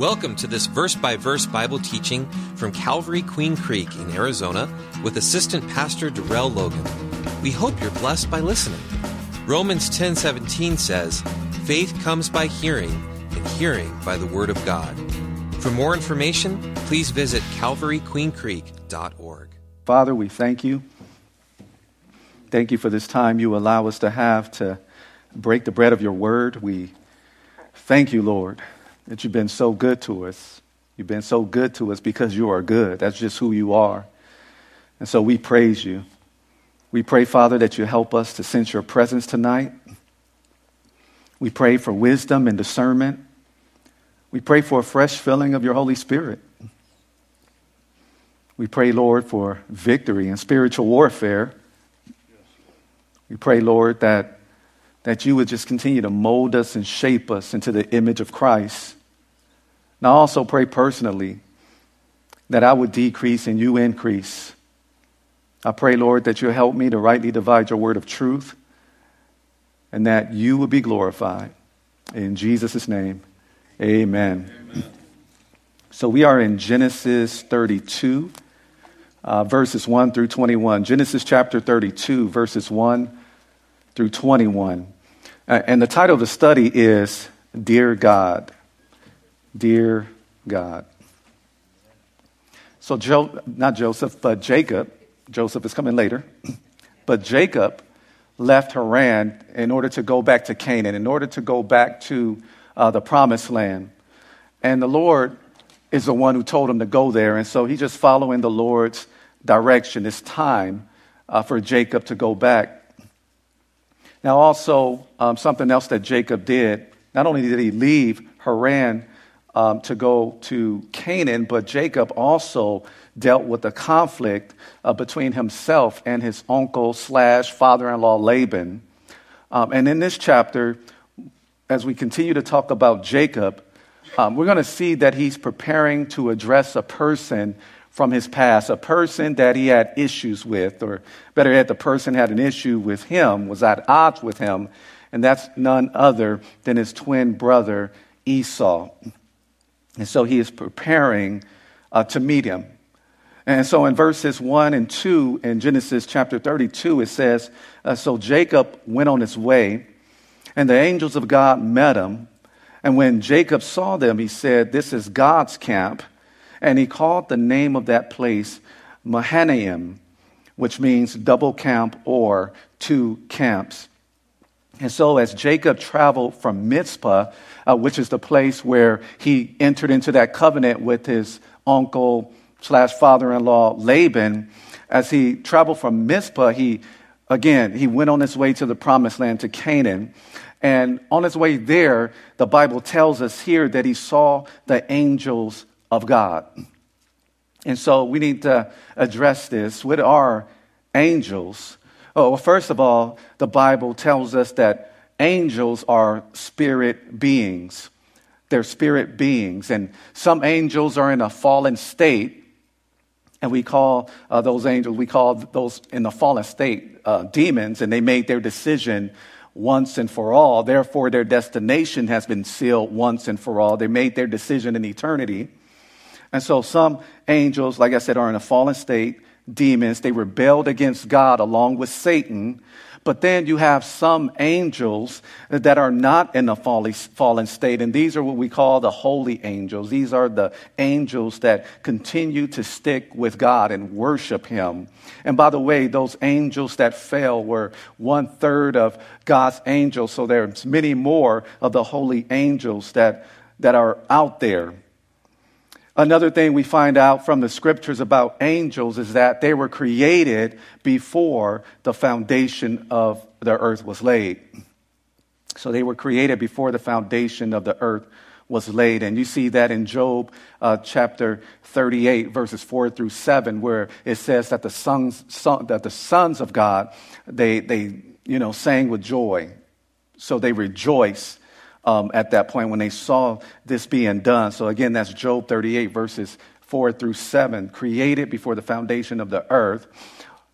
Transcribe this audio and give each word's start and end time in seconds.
Welcome 0.00 0.34
to 0.36 0.46
this 0.46 0.64
verse 0.64 0.94
by 0.94 1.16
verse 1.18 1.44
Bible 1.44 1.78
teaching 1.78 2.24
from 2.56 2.72
Calvary 2.72 3.20
Queen 3.20 3.54
Creek 3.54 3.94
in 3.96 4.10
Arizona 4.12 4.66
with 5.04 5.18
Assistant 5.18 5.68
Pastor 5.68 6.08
Darrell 6.08 6.48
Logan. 6.48 6.82
We 7.42 7.50
hope 7.50 7.78
you're 7.82 7.90
blessed 7.90 8.30
by 8.30 8.40
listening. 8.40 8.80
Romans 9.44 9.90
10:17 9.90 10.78
says, 10.78 11.20
"Faith 11.66 11.94
comes 12.02 12.30
by 12.30 12.46
hearing, 12.46 12.90
and 13.36 13.46
hearing 13.48 13.94
by 14.02 14.16
the 14.16 14.24
word 14.24 14.48
of 14.48 14.64
God." 14.64 14.96
For 15.58 15.70
more 15.70 15.92
information, 15.92 16.58
please 16.86 17.10
visit 17.10 17.42
calvaryqueencreek.org. 17.58 19.48
Father, 19.84 20.14
we 20.14 20.30
thank 20.30 20.64
you. 20.64 20.82
Thank 22.50 22.72
you 22.72 22.78
for 22.78 22.88
this 22.88 23.06
time 23.06 23.38
you 23.38 23.54
allow 23.54 23.86
us 23.86 23.98
to 23.98 24.08
have 24.08 24.50
to 24.52 24.78
break 25.36 25.66
the 25.66 25.72
bread 25.72 25.92
of 25.92 26.00
your 26.00 26.14
word. 26.14 26.62
We 26.62 26.94
thank 27.74 28.14
you, 28.14 28.22
Lord 28.22 28.62
that 29.10 29.24
you've 29.24 29.32
been 29.32 29.48
so 29.48 29.72
good 29.72 30.00
to 30.00 30.26
us. 30.26 30.62
You've 30.96 31.08
been 31.08 31.20
so 31.20 31.42
good 31.42 31.74
to 31.74 31.90
us 31.90 31.98
because 31.98 32.36
you 32.36 32.50
are 32.50 32.62
good. 32.62 33.00
That's 33.00 33.18
just 33.18 33.38
who 33.38 33.50
you 33.50 33.72
are. 33.74 34.06
And 35.00 35.08
so 35.08 35.20
we 35.20 35.36
praise 35.36 35.84
you. 35.84 36.04
We 36.92 37.02
pray, 37.02 37.24
Father, 37.24 37.58
that 37.58 37.76
you 37.76 37.86
help 37.86 38.14
us 38.14 38.34
to 38.34 38.44
sense 38.44 38.72
your 38.72 38.82
presence 38.82 39.26
tonight. 39.26 39.72
We 41.40 41.50
pray 41.50 41.76
for 41.76 41.92
wisdom 41.92 42.46
and 42.46 42.56
discernment. 42.56 43.18
We 44.30 44.40
pray 44.40 44.60
for 44.60 44.78
a 44.78 44.84
fresh 44.84 45.16
filling 45.16 45.54
of 45.54 45.64
your 45.64 45.74
Holy 45.74 45.96
Spirit. 45.96 46.38
We 48.56 48.68
pray, 48.68 48.92
Lord, 48.92 49.24
for 49.24 49.60
victory 49.68 50.28
in 50.28 50.36
spiritual 50.36 50.86
warfare. 50.86 51.52
We 53.28 53.34
pray, 53.34 53.58
Lord, 53.60 53.98
that, 54.00 54.38
that 55.02 55.26
you 55.26 55.34
would 55.34 55.48
just 55.48 55.66
continue 55.66 56.02
to 56.02 56.10
mold 56.10 56.54
us 56.54 56.76
and 56.76 56.86
shape 56.86 57.28
us 57.32 57.54
into 57.54 57.72
the 57.72 57.90
image 57.90 58.20
of 58.20 58.30
Christ. 58.30 58.98
Now, 60.00 60.12
I 60.12 60.16
also 60.16 60.44
pray 60.44 60.66
personally 60.66 61.40
that 62.48 62.64
I 62.64 62.72
would 62.72 62.92
decrease 62.92 63.46
and 63.46 63.58
you 63.58 63.76
increase. 63.76 64.52
I 65.64 65.72
pray, 65.72 65.96
Lord, 65.96 66.24
that 66.24 66.40
you'll 66.40 66.52
help 66.52 66.74
me 66.74 66.90
to 66.90 66.98
rightly 66.98 67.30
divide 67.30 67.70
your 67.70 67.78
word 67.78 67.96
of 67.96 68.06
truth 68.06 68.56
and 69.92 70.06
that 70.06 70.32
you 70.32 70.56
would 70.56 70.70
be 70.70 70.80
glorified. 70.80 71.52
In 72.14 72.34
Jesus' 72.34 72.88
name, 72.88 73.20
amen. 73.80 74.50
amen. 74.72 74.84
So 75.90 76.08
we 76.08 76.24
are 76.24 76.40
in 76.40 76.58
Genesis 76.58 77.42
32, 77.42 78.32
uh, 79.22 79.44
verses 79.44 79.86
1 79.86 80.12
through 80.12 80.28
21. 80.28 80.84
Genesis 80.84 81.24
chapter 81.24 81.60
32, 81.60 82.28
verses 82.28 82.70
1 82.70 83.18
through 83.94 84.10
21. 84.10 84.92
Uh, 85.46 85.62
and 85.66 85.82
the 85.82 85.86
title 85.86 86.14
of 86.14 86.20
the 86.20 86.26
study 86.26 86.70
is 86.72 87.28
Dear 87.60 87.94
God. 87.94 88.52
Dear 89.56 90.08
God. 90.46 90.86
So, 92.80 92.96
jo- 92.96 93.40
not 93.46 93.74
Joseph, 93.74 94.20
but 94.20 94.40
Jacob, 94.40 94.90
Joseph 95.30 95.64
is 95.64 95.74
coming 95.74 95.96
later, 95.96 96.24
but 97.06 97.22
Jacob 97.22 97.82
left 98.38 98.72
Haran 98.72 99.44
in 99.54 99.70
order 99.70 99.88
to 99.90 100.02
go 100.02 100.22
back 100.22 100.46
to 100.46 100.54
Canaan, 100.54 100.94
in 100.94 101.06
order 101.06 101.26
to 101.26 101.40
go 101.40 101.62
back 101.62 102.00
to 102.02 102.42
uh, 102.76 102.90
the 102.90 103.00
promised 103.00 103.50
land. 103.50 103.90
And 104.62 104.80
the 104.80 104.88
Lord 104.88 105.36
is 105.92 106.06
the 106.06 106.14
one 106.14 106.34
who 106.34 106.42
told 106.42 106.70
him 106.70 106.78
to 106.78 106.86
go 106.86 107.10
there. 107.10 107.36
And 107.36 107.46
so 107.46 107.66
he's 107.66 107.80
just 107.80 107.98
following 107.98 108.40
the 108.40 108.50
Lord's 108.50 109.06
direction. 109.44 110.06
It's 110.06 110.20
time 110.22 110.88
uh, 111.28 111.42
for 111.42 111.60
Jacob 111.60 112.06
to 112.06 112.14
go 112.14 112.34
back. 112.34 112.76
Now, 114.22 114.38
also, 114.38 115.06
um, 115.18 115.36
something 115.36 115.70
else 115.70 115.88
that 115.88 116.00
Jacob 116.00 116.44
did, 116.44 116.86
not 117.14 117.26
only 117.26 117.42
did 117.42 117.58
he 117.58 117.70
leave 117.70 118.20
Haran 118.38 119.06
um, 119.54 119.80
to 119.82 119.94
go 119.94 120.38
to 120.42 120.86
Canaan, 120.92 121.44
but 121.44 121.66
Jacob 121.66 122.12
also 122.16 122.84
dealt 123.18 123.44
with 123.44 123.62
the 123.62 123.72
conflict 123.72 124.54
uh, 124.84 124.92
between 124.92 125.32
himself 125.32 126.02
and 126.06 126.22
his 126.22 126.44
uncle 126.48 126.92
slash 126.92 127.50
father-in-law 127.50 128.16
Laban. 128.16 128.82
Um, 129.50 129.72
and 129.72 129.88
in 129.88 129.98
this 129.98 130.16
chapter, 130.16 130.78
as 131.68 131.84
we 131.84 131.94
continue 131.94 132.34
to 132.34 132.42
talk 132.42 132.70
about 132.70 133.02
Jacob, 133.02 133.62
um, 134.16 134.36
we're 134.36 134.44
going 134.44 134.56
to 134.56 134.64
see 134.64 134.94
that 134.96 135.14
he's 135.14 135.36
preparing 135.36 136.06
to 136.08 136.30
address 136.30 136.76
a 136.76 136.82
person 136.82 137.54
from 137.90 138.12
his 138.12 138.28
past, 138.28 138.70
a 138.70 138.76
person 138.76 139.34
that 139.34 139.56
he 139.56 139.66
had 139.66 139.92
issues 139.96 140.46
with, 140.46 140.82
or 140.82 141.02
better 141.34 141.52
yet, 141.52 141.68
the 141.68 141.74
person 141.74 142.14
had 142.14 142.30
an 142.30 142.38
issue 142.38 142.78
with 142.78 143.02
him, 143.04 143.48
was 143.48 143.62
at 143.62 143.88
odds 143.88 144.22
with 144.22 144.38
him, 144.38 144.68
and 145.12 145.22
that's 145.22 145.48
none 145.56 145.90
other 145.92 146.40
than 146.62 146.76
his 146.76 146.92
twin 146.92 147.32
brother 147.32 147.92
Esau. 148.24 148.90
And 150.00 150.08
so 150.08 150.24
he 150.24 150.38
is 150.38 150.50
preparing 150.50 151.44
uh, 151.92 152.04
to 152.04 152.20
meet 152.20 152.46
him. 152.46 152.64
And 153.44 153.66
so 153.66 153.84
in 153.84 153.94
verses 153.94 154.40
1 154.40 154.72
and 154.72 154.88
2 154.88 155.42
in 155.44 155.60
Genesis 155.60 156.06
chapter 156.06 156.38
32, 156.38 157.02
it 157.02 157.08
says 157.08 157.50
uh, 157.84 157.94
So 157.94 158.16
Jacob 158.16 158.80
went 158.86 159.10
on 159.10 159.20
his 159.20 159.36
way, 159.36 159.86
and 160.56 160.70
the 160.70 160.78
angels 160.80 161.16
of 161.16 161.28
God 161.28 161.62
met 161.62 161.96
him. 161.96 162.28
And 162.82 162.96
when 162.96 163.20
Jacob 163.20 163.62
saw 163.62 163.98
them, 163.98 164.18
he 164.18 164.26
said, 164.26 164.72
This 164.72 164.94
is 164.94 165.10
God's 165.10 165.58
camp. 165.58 166.02
And 166.62 166.78
he 166.78 166.86
called 166.86 167.28
the 167.28 167.36
name 167.36 167.76
of 167.76 167.84
that 167.84 168.08
place 168.08 168.58
Mahanaim, 169.04 170.00
which 170.56 170.80
means 170.80 171.12
double 171.12 171.52
camp 171.52 172.00
or 172.06 172.54
two 172.78 173.20
camps. 173.28 173.89
And 174.80 174.90
so, 174.90 175.18
as 175.18 175.34
Jacob 175.34 175.78
traveled 175.78 176.34
from 176.34 176.70
Mizpah, 176.70 177.32
uh, 177.66 177.76
which 177.76 177.98
is 177.98 178.08
the 178.08 178.18
place 178.18 178.64
where 178.64 179.02
he 179.18 179.54
entered 179.60 179.90
into 179.90 180.12
that 180.12 180.32
covenant 180.32 180.80
with 180.80 181.04
his 181.04 181.38
uncle 181.66 182.32
slash 182.62 182.94
father 182.94 183.32
in 183.32 183.44
law 183.44 183.74
Laban, 183.76 184.50
as 184.88 185.10
he 185.10 185.36
traveled 185.36 185.78
from 185.78 186.06
Mizpah, 186.06 186.50
he 186.50 186.80
again 187.28 187.76
he 187.76 187.86
went 187.86 188.08
on 188.08 188.20
his 188.20 188.36
way 188.36 188.54
to 188.54 188.64
the 188.64 188.74
promised 188.74 189.20
land 189.20 189.40
to 189.40 189.48
Canaan. 189.50 190.14
And 190.62 191.00
on 191.10 191.22
his 191.24 191.36
way 191.36 191.56
there, 191.58 192.12
the 192.38 192.46
Bible 192.46 192.80
tells 192.80 193.22
us 193.22 193.40
here 193.40 193.68
that 193.68 193.84
he 193.84 193.94
saw 193.94 194.46
the 194.66 194.90
angels 194.90 195.66
of 195.90 196.06
God. 196.06 196.46
And 197.64 197.78
so 197.78 198.04
we 198.04 198.18
need 198.18 198.42
to 198.42 198.72
address 198.96 199.48
this. 199.48 199.84
What 199.84 200.00
are 200.00 200.46
angels? 200.94 201.76
Oh, 202.20 202.28
well, 202.28 202.36
first 202.36 202.68
of 202.68 202.78
all, 202.78 203.18
the 203.38 203.46
Bible 203.46 203.94
tells 203.94 204.34
us 204.34 204.52
that 204.52 204.92
angels 205.18 205.86
are 205.88 206.22
spirit 206.34 207.18
beings. 207.18 207.88
They're 208.50 208.62
spirit 208.62 209.16
beings. 209.16 209.70
And 209.70 209.94
some 210.12 210.44
angels 210.44 210.98
are 210.98 211.10
in 211.10 211.22
a 211.22 211.30
fallen 211.30 211.76
state. 211.76 212.44
And 213.40 213.50
we 213.50 213.62
call 213.62 214.10
uh, 214.30 214.42
those 214.42 214.66
angels, 214.66 214.98
we 214.98 215.06
call 215.06 215.36
those 215.36 215.80
in 215.94 216.02
the 216.02 216.10
fallen 216.10 216.44
state 216.44 216.98
uh, 217.06 217.22
demons, 217.22 217.80
and 217.80 217.90
they 217.90 218.02
made 218.02 218.26
their 218.26 218.40
decision 218.40 219.12
once 219.54 219.96
and 219.96 220.10
for 220.10 220.34
all. 220.34 220.62
Therefore, 220.62 221.08
their 221.08 221.24
destination 221.24 222.08
has 222.08 222.26
been 222.26 222.44
sealed 222.44 222.92
once 222.92 223.28
and 223.28 223.40
for 223.40 223.62
all. 223.62 223.78
They 223.78 223.86
made 223.86 224.14
their 224.14 224.26
decision 224.26 224.76
in 224.76 224.84
eternity. 224.84 225.48
And 226.34 226.42
so 226.42 226.60
some 226.60 227.00
angels, 227.28 227.78
like 227.78 227.94
I 227.94 227.98
said, 227.98 228.18
are 228.18 228.28
in 228.28 228.34
a 228.34 228.40
fallen 228.40 228.74
state 228.74 229.20
demons. 229.52 230.00
They 230.00 230.12
rebelled 230.12 230.68
against 230.68 231.08
God 231.08 231.40
along 231.40 231.76
with 231.76 231.88
Satan. 231.88 232.62
But 233.02 233.22
then 233.22 233.46
you 233.46 233.56
have 233.56 233.82
some 233.82 234.30
angels 234.38 235.22
that 235.48 235.78
are 235.78 235.90
not 235.90 236.36
in 236.36 236.50
a 236.50 236.56
fallen 236.56 237.46
state, 237.46 237.80
and 237.80 237.94
these 237.94 238.14
are 238.14 238.22
what 238.22 238.36
we 238.36 238.50
call 238.50 238.80
the 238.80 238.90
holy 238.90 239.42
angels. 239.42 239.88
These 239.88 240.12
are 240.12 240.28
the 240.28 240.52
angels 240.78 241.38
that 241.38 241.64
continue 241.82 242.46
to 242.48 242.62
stick 242.62 243.14
with 243.14 243.38
God 243.38 243.72
and 243.72 243.92
worship 243.92 244.44
Him. 244.44 244.86
And 245.24 245.34
by 245.34 245.48
the 245.48 245.58
way, 245.58 245.86
those 245.86 246.14
angels 246.20 246.76
that 246.76 246.92
fell 246.92 247.42
were 247.42 247.72
one 247.96 248.28
third 248.28 248.76
of 248.76 249.02
God's 249.24 249.62
angels, 249.64 250.12
so 250.12 250.26
there's 250.26 250.66
many 250.66 250.92
more 250.92 251.44
of 251.62 251.72
the 251.72 251.82
holy 251.82 252.26
angels 252.30 252.92
that, 252.92 253.26
that 253.60 253.74
are 253.74 253.96
out 254.10 254.40
there. 254.40 254.74
Another 255.96 256.30
thing 256.30 256.52
we 256.52 256.62
find 256.62 256.96
out 256.96 257.26
from 257.26 257.40
the 257.40 257.48
scriptures 257.48 258.00
about 258.00 258.36
angels 258.40 258.96
is 258.96 259.14
that 259.14 259.40
they 259.40 259.54
were 259.54 259.68
created 259.68 260.58
before 260.82 261.64
the 261.82 261.92
foundation 261.92 262.86
of 262.90 263.26
the 263.40 263.58
earth 263.58 263.84
was 263.84 264.02
laid. 264.02 264.40
So 265.56 265.72
they 265.72 265.82
were 265.82 265.96
created 265.96 266.38
before 266.38 266.70
the 266.70 266.78
foundation 266.78 267.52
of 267.52 267.64
the 267.64 267.76
earth 267.80 268.06
was 268.48 268.68
laid. 268.68 269.02
And 269.02 269.18
you 269.18 269.24
see 269.24 269.48
that 269.50 269.70
in 269.70 269.84
Job 269.84 270.32
uh, 270.60 270.76
chapter 270.78 271.42
38, 271.64 272.30
verses 272.30 272.62
4 272.62 272.90
through 272.90 273.10
7, 273.10 273.60
where 273.60 273.88
it 274.04 274.14
says 274.14 274.50
that 274.50 274.62
the 274.62 274.70
sons, 274.70 275.24
son, 275.28 275.66
that 275.66 275.82
the 275.82 275.90
sons 275.90 276.40
of 276.40 276.52
God, 276.52 276.92
they, 277.26 277.60
they, 277.60 278.00
you 278.24 278.38
know, 278.38 278.52
sang 278.52 278.88
with 278.88 279.02
joy. 279.02 279.52
So 280.18 280.38
they 280.38 280.52
rejoice 280.52 281.39
um, 281.84 282.10
at 282.14 282.32
that 282.32 282.48
point 282.48 282.70
when 282.70 282.78
they 282.78 282.90
saw 282.90 283.38
this 283.64 283.86
being 283.86 284.20
done. 284.20 284.52
So, 284.52 284.68
again, 284.68 284.92
that's 284.92 285.12
Job 285.12 285.48
38, 285.48 285.86
verses 285.86 286.38
4 286.62 286.92
through 286.92 287.14
7, 287.14 287.68
created 287.70 288.30
before 288.30 288.54
the 288.54 288.62
foundation 288.62 289.20
of 289.20 289.30
the 289.30 289.50
earth. 289.50 289.86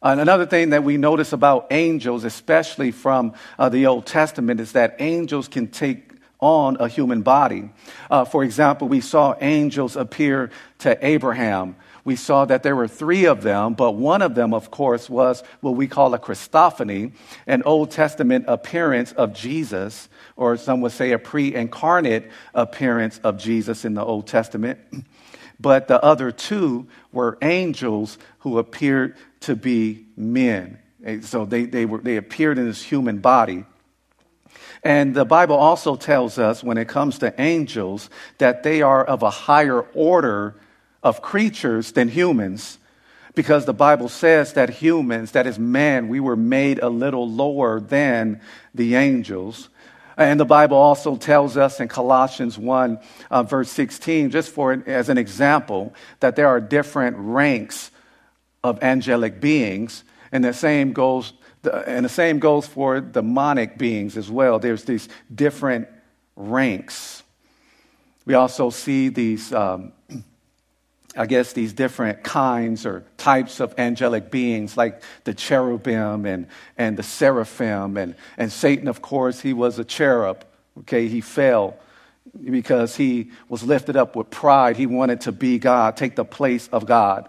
And 0.02 0.20
another 0.20 0.46
thing 0.46 0.70
that 0.70 0.84
we 0.84 0.98
notice 0.98 1.32
about 1.32 1.66
angels, 1.70 2.24
especially 2.24 2.92
from 2.92 3.34
uh, 3.58 3.68
the 3.68 3.86
Old 3.86 4.06
Testament, 4.06 4.60
is 4.60 4.72
that 4.72 4.96
angels 4.98 5.48
can 5.48 5.68
take 5.68 6.12
on 6.38 6.76
a 6.80 6.88
human 6.88 7.22
body. 7.22 7.70
Uh, 8.10 8.24
for 8.24 8.44
example, 8.44 8.88
we 8.88 9.00
saw 9.00 9.34
angels 9.40 9.96
appear 9.96 10.50
to 10.78 11.06
Abraham. 11.06 11.76
We 12.04 12.14
saw 12.14 12.44
that 12.44 12.62
there 12.62 12.76
were 12.76 12.86
three 12.86 13.24
of 13.24 13.42
them, 13.42 13.74
but 13.74 13.92
one 13.92 14.22
of 14.22 14.34
them, 14.34 14.54
of 14.54 14.70
course, 14.70 15.10
was 15.10 15.42
what 15.60 15.72
we 15.72 15.88
call 15.88 16.14
a 16.14 16.18
Christophany, 16.18 17.12
an 17.46 17.62
Old 17.64 17.90
Testament 17.90 18.44
appearance 18.46 19.12
of 19.12 19.32
Jesus, 19.32 20.08
or 20.36 20.56
some 20.56 20.80
would 20.82 20.92
say 20.92 21.12
a 21.12 21.18
pre 21.18 21.54
incarnate 21.54 22.30
appearance 22.54 23.18
of 23.24 23.38
Jesus 23.38 23.84
in 23.84 23.94
the 23.94 24.04
Old 24.04 24.26
Testament. 24.26 24.78
But 25.58 25.88
the 25.88 26.04
other 26.04 26.32
two 26.32 26.86
were 27.12 27.38
angels 27.40 28.18
who 28.40 28.58
appeared 28.58 29.16
to 29.40 29.56
be 29.56 30.04
men. 30.14 30.78
So 31.22 31.46
they, 31.46 31.64
they, 31.64 31.86
were, 31.86 31.96
they 31.96 32.16
appeared 32.16 32.58
in 32.58 32.66
this 32.66 32.82
human 32.82 33.20
body. 33.20 33.64
And 34.84 35.14
the 35.14 35.24
Bible 35.24 35.56
also 35.56 35.96
tells 35.96 36.38
us 36.38 36.62
when 36.62 36.76
it 36.76 36.88
comes 36.88 37.20
to 37.20 37.40
angels 37.40 38.10
that 38.36 38.64
they 38.64 38.82
are 38.82 39.02
of 39.02 39.22
a 39.22 39.30
higher 39.30 39.80
order 39.94 40.56
of 41.02 41.22
creatures 41.22 41.92
than 41.92 42.08
humans 42.08 42.78
because 43.36 43.66
the 43.66 43.74
Bible 43.74 44.08
says 44.08 44.54
that 44.54 44.70
humans, 44.70 45.32
that 45.32 45.46
is 45.46 45.58
man, 45.58 46.08
we 46.08 46.20
were 46.20 46.36
made 46.36 46.80
a 46.80 46.88
little 46.88 47.28
lower 47.28 47.78
than 47.78 48.40
the 48.74 48.96
angels. 48.96 49.68
And 50.16 50.40
the 50.40 50.46
Bible 50.46 50.76
also 50.76 51.16
tells 51.16 51.56
us 51.56 51.78
in 51.78 51.88
Colossians 51.88 52.58
1, 52.58 52.98
uh, 53.30 53.42
verse 53.42 53.70
16, 53.70 54.30
just 54.30 54.50
for 54.50 54.72
as 54.86 55.08
an 55.08 55.18
example, 55.18 55.94
that 56.20 56.36
there 56.36 56.48
are 56.48 56.60
different 56.60 57.16
ranks 57.18 57.90
of 58.64 58.82
angelic 58.82 59.40
beings. 59.40 60.04
And 60.32 60.44
the 60.44 60.52
same 60.52 60.92
goes 60.92 61.32
and 61.86 62.04
the 62.04 62.10
same 62.10 62.38
goes 62.38 62.66
for 62.66 63.00
demonic 63.00 63.76
beings 63.76 64.16
as 64.16 64.30
well. 64.30 64.58
There's 64.60 64.84
these 64.84 65.08
different 65.34 65.88
ranks. 66.36 67.24
We 68.24 68.34
also 68.34 68.70
see 68.70 69.08
these, 69.08 69.52
um, 69.52 69.92
I 71.16 71.26
guess, 71.26 71.52
these 71.52 71.72
different 71.72 72.22
kinds 72.22 72.86
or 72.86 73.04
types 73.16 73.60
of 73.60 73.74
angelic 73.78 74.30
beings, 74.30 74.76
like 74.76 75.02
the 75.24 75.34
cherubim 75.34 76.26
and, 76.26 76.46
and 76.76 76.96
the 76.96 77.02
seraphim. 77.02 77.96
And, 77.96 78.14
and 78.36 78.52
Satan, 78.52 78.88
of 78.88 79.02
course, 79.02 79.40
he 79.40 79.52
was 79.52 79.78
a 79.78 79.84
cherub. 79.84 80.44
Okay, 80.80 81.08
he 81.08 81.20
fell 81.20 81.76
because 82.50 82.96
he 82.96 83.30
was 83.48 83.62
lifted 83.62 83.96
up 83.96 84.14
with 84.14 84.30
pride. 84.30 84.76
He 84.76 84.86
wanted 84.86 85.22
to 85.22 85.32
be 85.32 85.58
God, 85.58 85.96
take 85.96 86.16
the 86.16 86.24
place 86.24 86.68
of 86.68 86.86
God. 86.86 87.28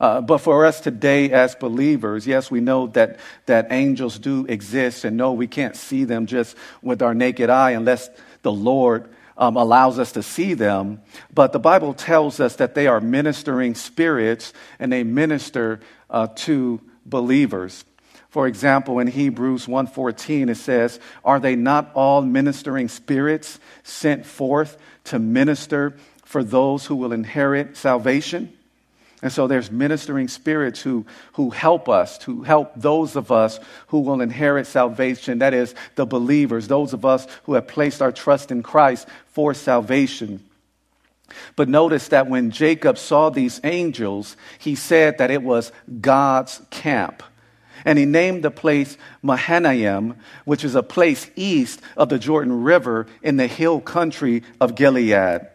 Uh, 0.00 0.20
but 0.20 0.38
for 0.38 0.64
us 0.64 0.80
today 0.80 1.32
as 1.32 1.54
believers, 1.56 2.26
yes, 2.26 2.50
we 2.50 2.60
know 2.60 2.86
that, 2.88 3.18
that 3.46 3.72
angels 3.72 4.18
do 4.18 4.46
exist, 4.46 5.04
and 5.04 5.16
no, 5.16 5.32
we 5.32 5.48
can't 5.48 5.74
see 5.74 6.04
them 6.04 6.26
just 6.26 6.56
with 6.82 7.02
our 7.02 7.14
naked 7.14 7.50
eye 7.50 7.72
unless 7.72 8.08
the 8.42 8.52
Lord 8.52 9.08
um, 9.38 9.56
allows 9.56 9.98
us 9.98 10.12
to 10.12 10.22
see 10.22 10.52
them. 10.54 11.00
But 11.32 11.52
the 11.52 11.58
Bible 11.58 11.94
tells 11.94 12.40
us 12.40 12.56
that 12.56 12.74
they 12.74 12.88
are 12.88 13.00
ministering 13.00 13.74
spirits 13.74 14.52
and 14.78 14.92
they 14.92 15.04
minister 15.04 15.80
uh, 16.10 16.26
to 16.36 16.80
believers. 17.06 17.84
For 18.28 18.46
example, 18.46 18.98
in 18.98 19.06
Hebrews 19.06 19.66
1:14 19.66 20.50
it 20.50 20.56
says, 20.56 21.00
"Are 21.24 21.40
they 21.40 21.56
not 21.56 21.90
all 21.94 22.20
ministering 22.20 22.88
spirits 22.88 23.58
sent 23.84 24.26
forth 24.26 24.76
to 25.04 25.18
minister 25.18 25.96
for 26.24 26.44
those 26.44 26.86
who 26.86 26.96
will 26.96 27.12
inherit 27.12 27.76
salvation?" 27.76 28.52
And 29.20 29.32
so 29.32 29.48
there's 29.48 29.70
ministering 29.70 30.28
spirits 30.28 30.80
who, 30.80 31.04
who 31.32 31.50
help 31.50 31.88
us, 31.88 32.18
to 32.18 32.42
help 32.42 32.72
those 32.76 33.16
of 33.16 33.32
us 33.32 33.58
who 33.88 34.00
will 34.00 34.20
inherit 34.20 34.66
salvation. 34.66 35.40
That 35.40 35.54
is, 35.54 35.74
the 35.96 36.06
believers, 36.06 36.68
those 36.68 36.92
of 36.92 37.04
us 37.04 37.26
who 37.44 37.54
have 37.54 37.66
placed 37.66 38.00
our 38.00 38.12
trust 38.12 38.52
in 38.52 38.62
Christ 38.62 39.08
for 39.26 39.54
salvation. 39.54 40.44
But 41.56 41.68
notice 41.68 42.08
that 42.08 42.28
when 42.28 42.52
Jacob 42.52 42.96
saw 42.96 43.28
these 43.28 43.60
angels, 43.64 44.36
he 44.58 44.76
said 44.76 45.18
that 45.18 45.32
it 45.32 45.42
was 45.42 45.72
God's 46.00 46.62
camp. 46.70 47.22
And 47.84 47.98
he 47.98 48.04
named 48.04 48.44
the 48.44 48.50
place 48.50 48.96
Mahanaim, 49.22 50.16
which 50.44 50.64
is 50.64 50.74
a 50.74 50.82
place 50.82 51.28
east 51.34 51.80
of 51.96 52.08
the 52.08 52.18
Jordan 52.18 52.62
River 52.62 53.06
in 53.22 53.36
the 53.36 53.46
hill 53.46 53.80
country 53.80 54.42
of 54.60 54.74
Gilead. 54.74 55.48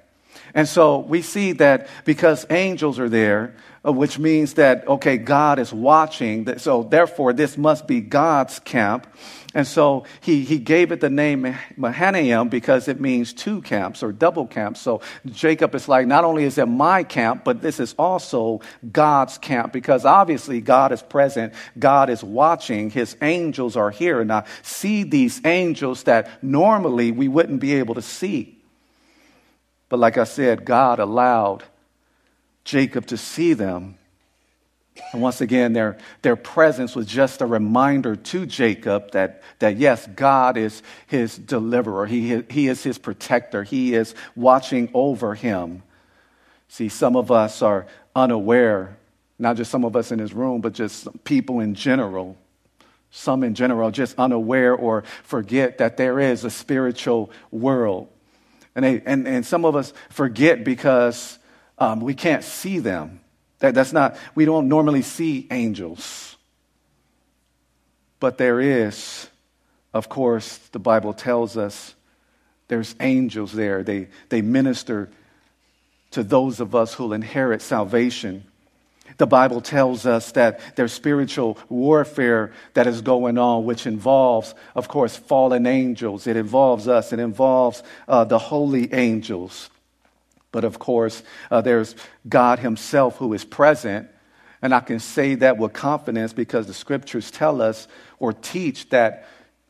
And 0.56 0.68
so 0.68 1.00
we 1.00 1.22
see 1.22 1.54
that 1.54 1.88
because 2.06 2.46
angels 2.50 3.00
are 3.00 3.10
there, 3.10 3.56
uh, 3.86 3.92
which 3.92 4.20
means 4.20 4.54
that, 4.54 4.88
okay, 4.88 5.18
God 5.18 5.58
is 5.58 5.74
watching. 5.74 6.60
So 6.60 6.84
therefore, 6.84 7.34
this 7.34 7.58
must 7.58 7.88
be 7.88 8.02
God's 8.02 8.60
camp. 8.60 9.08
And 9.56 9.68
so 9.68 10.06
he, 10.22 10.44
he 10.44 10.60
gave 10.60 10.92
it 10.92 11.02
the 11.02 11.10
name 11.10 11.56
Mahanaim 11.76 12.50
because 12.50 12.88
it 12.88 13.02
means 13.02 13.34
two 13.34 13.62
camps 13.62 14.04
or 14.04 14.12
double 14.12 14.46
camps. 14.46 14.80
So 14.80 15.02
Jacob 15.26 15.74
is 15.76 15.88
like, 15.88 16.08
not 16.08 16.24
only 16.24 16.44
is 16.44 16.58
it 16.58 16.68
my 16.68 17.04
camp, 17.04 17.44
but 17.44 17.62
this 17.62 17.80
is 17.80 17.94
also 17.98 18.62
God's 18.92 19.40
camp 19.40 19.74
because 19.74 20.06
obviously 20.06 20.62
God 20.62 20.92
is 20.92 21.02
present. 21.02 21.54
God 21.78 22.10
is 22.10 22.24
watching. 22.24 22.92
His 22.92 23.18
angels 23.22 23.76
are 23.76 23.92
here. 23.92 24.22
And 24.22 24.32
I 24.32 24.46
see 24.62 25.04
these 25.04 25.42
angels 25.46 26.04
that 26.04 26.44
normally 26.44 27.12
we 27.12 27.28
wouldn't 27.28 27.60
be 27.60 27.74
able 27.74 27.96
to 27.96 28.02
see. 28.04 28.63
But 29.94 30.00
like 30.00 30.18
I 30.18 30.24
said, 30.24 30.66
God 30.66 30.98
allowed 30.98 31.66
Jacob 32.64 33.06
to 33.06 33.16
see 33.16 33.54
them. 33.54 34.00
And 35.12 35.22
once 35.22 35.40
again, 35.40 35.74
their, 35.74 36.00
their 36.24 36.36
presence 36.36 36.96
was 36.96 37.06
just 37.06 37.42
a 37.42 37.46
reminder 37.46 38.16
to 38.16 38.48
Jacob 38.48 39.12
that, 39.12 39.44
that 39.60 39.78
yes, 39.78 40.08
God 40.08 40.58
is 40.58 40.82
his 41.06 41.38
deliverer. 41.38 42.08
He, 42.08 42.42
he 42.50 42.70
is 42.70 42.82
his 42.82 42.98
protector. 42.98 43.62
He 43.62 43.94
is 43.94 44.16
watching 44.36 44.90
over 44.96 45.36
him. 45.36 45.84
See, 46.70 46.90
some 46.90 47.16
of 47.16 47.30
us 47.30 47.62
are 47.62 47.86
unaware, 48.16 48.98
not 49.38 49.58
just 49.58 49.70
some 49.70 49.86
of 49.86 49.96
us 49.96 50.12
in 50.12 50.18
this 50.18 50.34
room, 50.34 50.60
but 50.62 50.74
just 50.74 51.08
people 51.24 51.60
in 51.60 51.76
general. 51.76 52.36
Some 53.12 53.44
in 53.44 53.54
general 53.54 53.92
just 53.92 54.18
unaware 54.18 54.74
or 54.74 55.04
forget 55.22 55.78
that 55.78 55.98
there 55.98 56.20
is 56.20 56.44
a 56.44 56.50
spiritual 56.50 57.30
world 57.52 58.10
and, 58.76 58.86
they, 58.86 59.02
and, 59.06 59.28
and 59.28 59.46
some 59.46 59.66
of 59.66 59.76
us 59.76 59.94
forget 60.10 60.64
because 60.64 61.38
um, 61.78 62.00
we 62.00 62.14
can't 62.14 62.44
see 62.44 62.80
them. 62.80 63.20
That, 63.60 63.76
that's 63.76 63.94
not, 63.94 64.18
we 64.36 64.46
don't 64.46 64.68
normally 64.68 65.02
see 65.02 65.48
angels. 65.52 66.36
But 68.20 68.38
there 68.38 68.60
is, 68.60 69.30
of 69.94 70.10
course, 70.10 70.58
the 70.72 70.80
Bible 70.80 71.14
tells 71.14 71.58
us 71.58 71.94
there's 72.68 72.96
angels 73.00 73.52
there. 73.52 73.84
They, 73.84 74.08
they 74.30 74.42
minister 74.42 75.10
to 76.12 76.24
those 76.24 76.60
of 76.60 76.74
us 76.74 76.94
who'll 76.94 77.14
inherit 77.14 77.62
salvation. 77.62 78.46
The 79.18 79.28
Bible 79.28 79.62
tells 79.62 80.06
us 80.06 80.32
that 80.34 80.60
there's 80.76 80.94
spiritual 80.94 81.58
warfare 81.70 82.52
that 82.74 82.88
is 82.88 83.02
going 83.02 83.38
on, 83.38 83.66
which 83.66 83.86
involves, 83.86 84.56
of 84.76 84.88
course, 84.88 85.16
fallen 85.16 85.66
angels. 85.68 86.28
It 86.28 86.36
involves 86.36 86.88
us, 86.88 87.14
it 87.14 87.20
involves 87.20 87.84
uh, 88.08 88.24
the 88.24 88.40
holy 88.40 88.94
angels. 88.94 89.70
But 90.52 90.64
of 90.64 90.80
course, 90.80 91.24
uh, 91.52 91.62
there's 91.62 91.96
God 92.28 92.60
Himself 92.60 93.18
who 93.18 93.34
is 93.34 93.44
present. 93.44 94.10
And 94.62 94.74
I 94.74 94.80
can 94.80 95.00
say 95.00 95.36
that 95.36 95.58
with 95.58 95.74
confidence 95.74 96.32
because 96.32 96.68
the 96.68 96.74
scriptures 96.74 97.30
tell 97.30 97.62
us 97.62 97.88
or 98.20 98.32
teach 98.34 98.90
that 98.90 99.28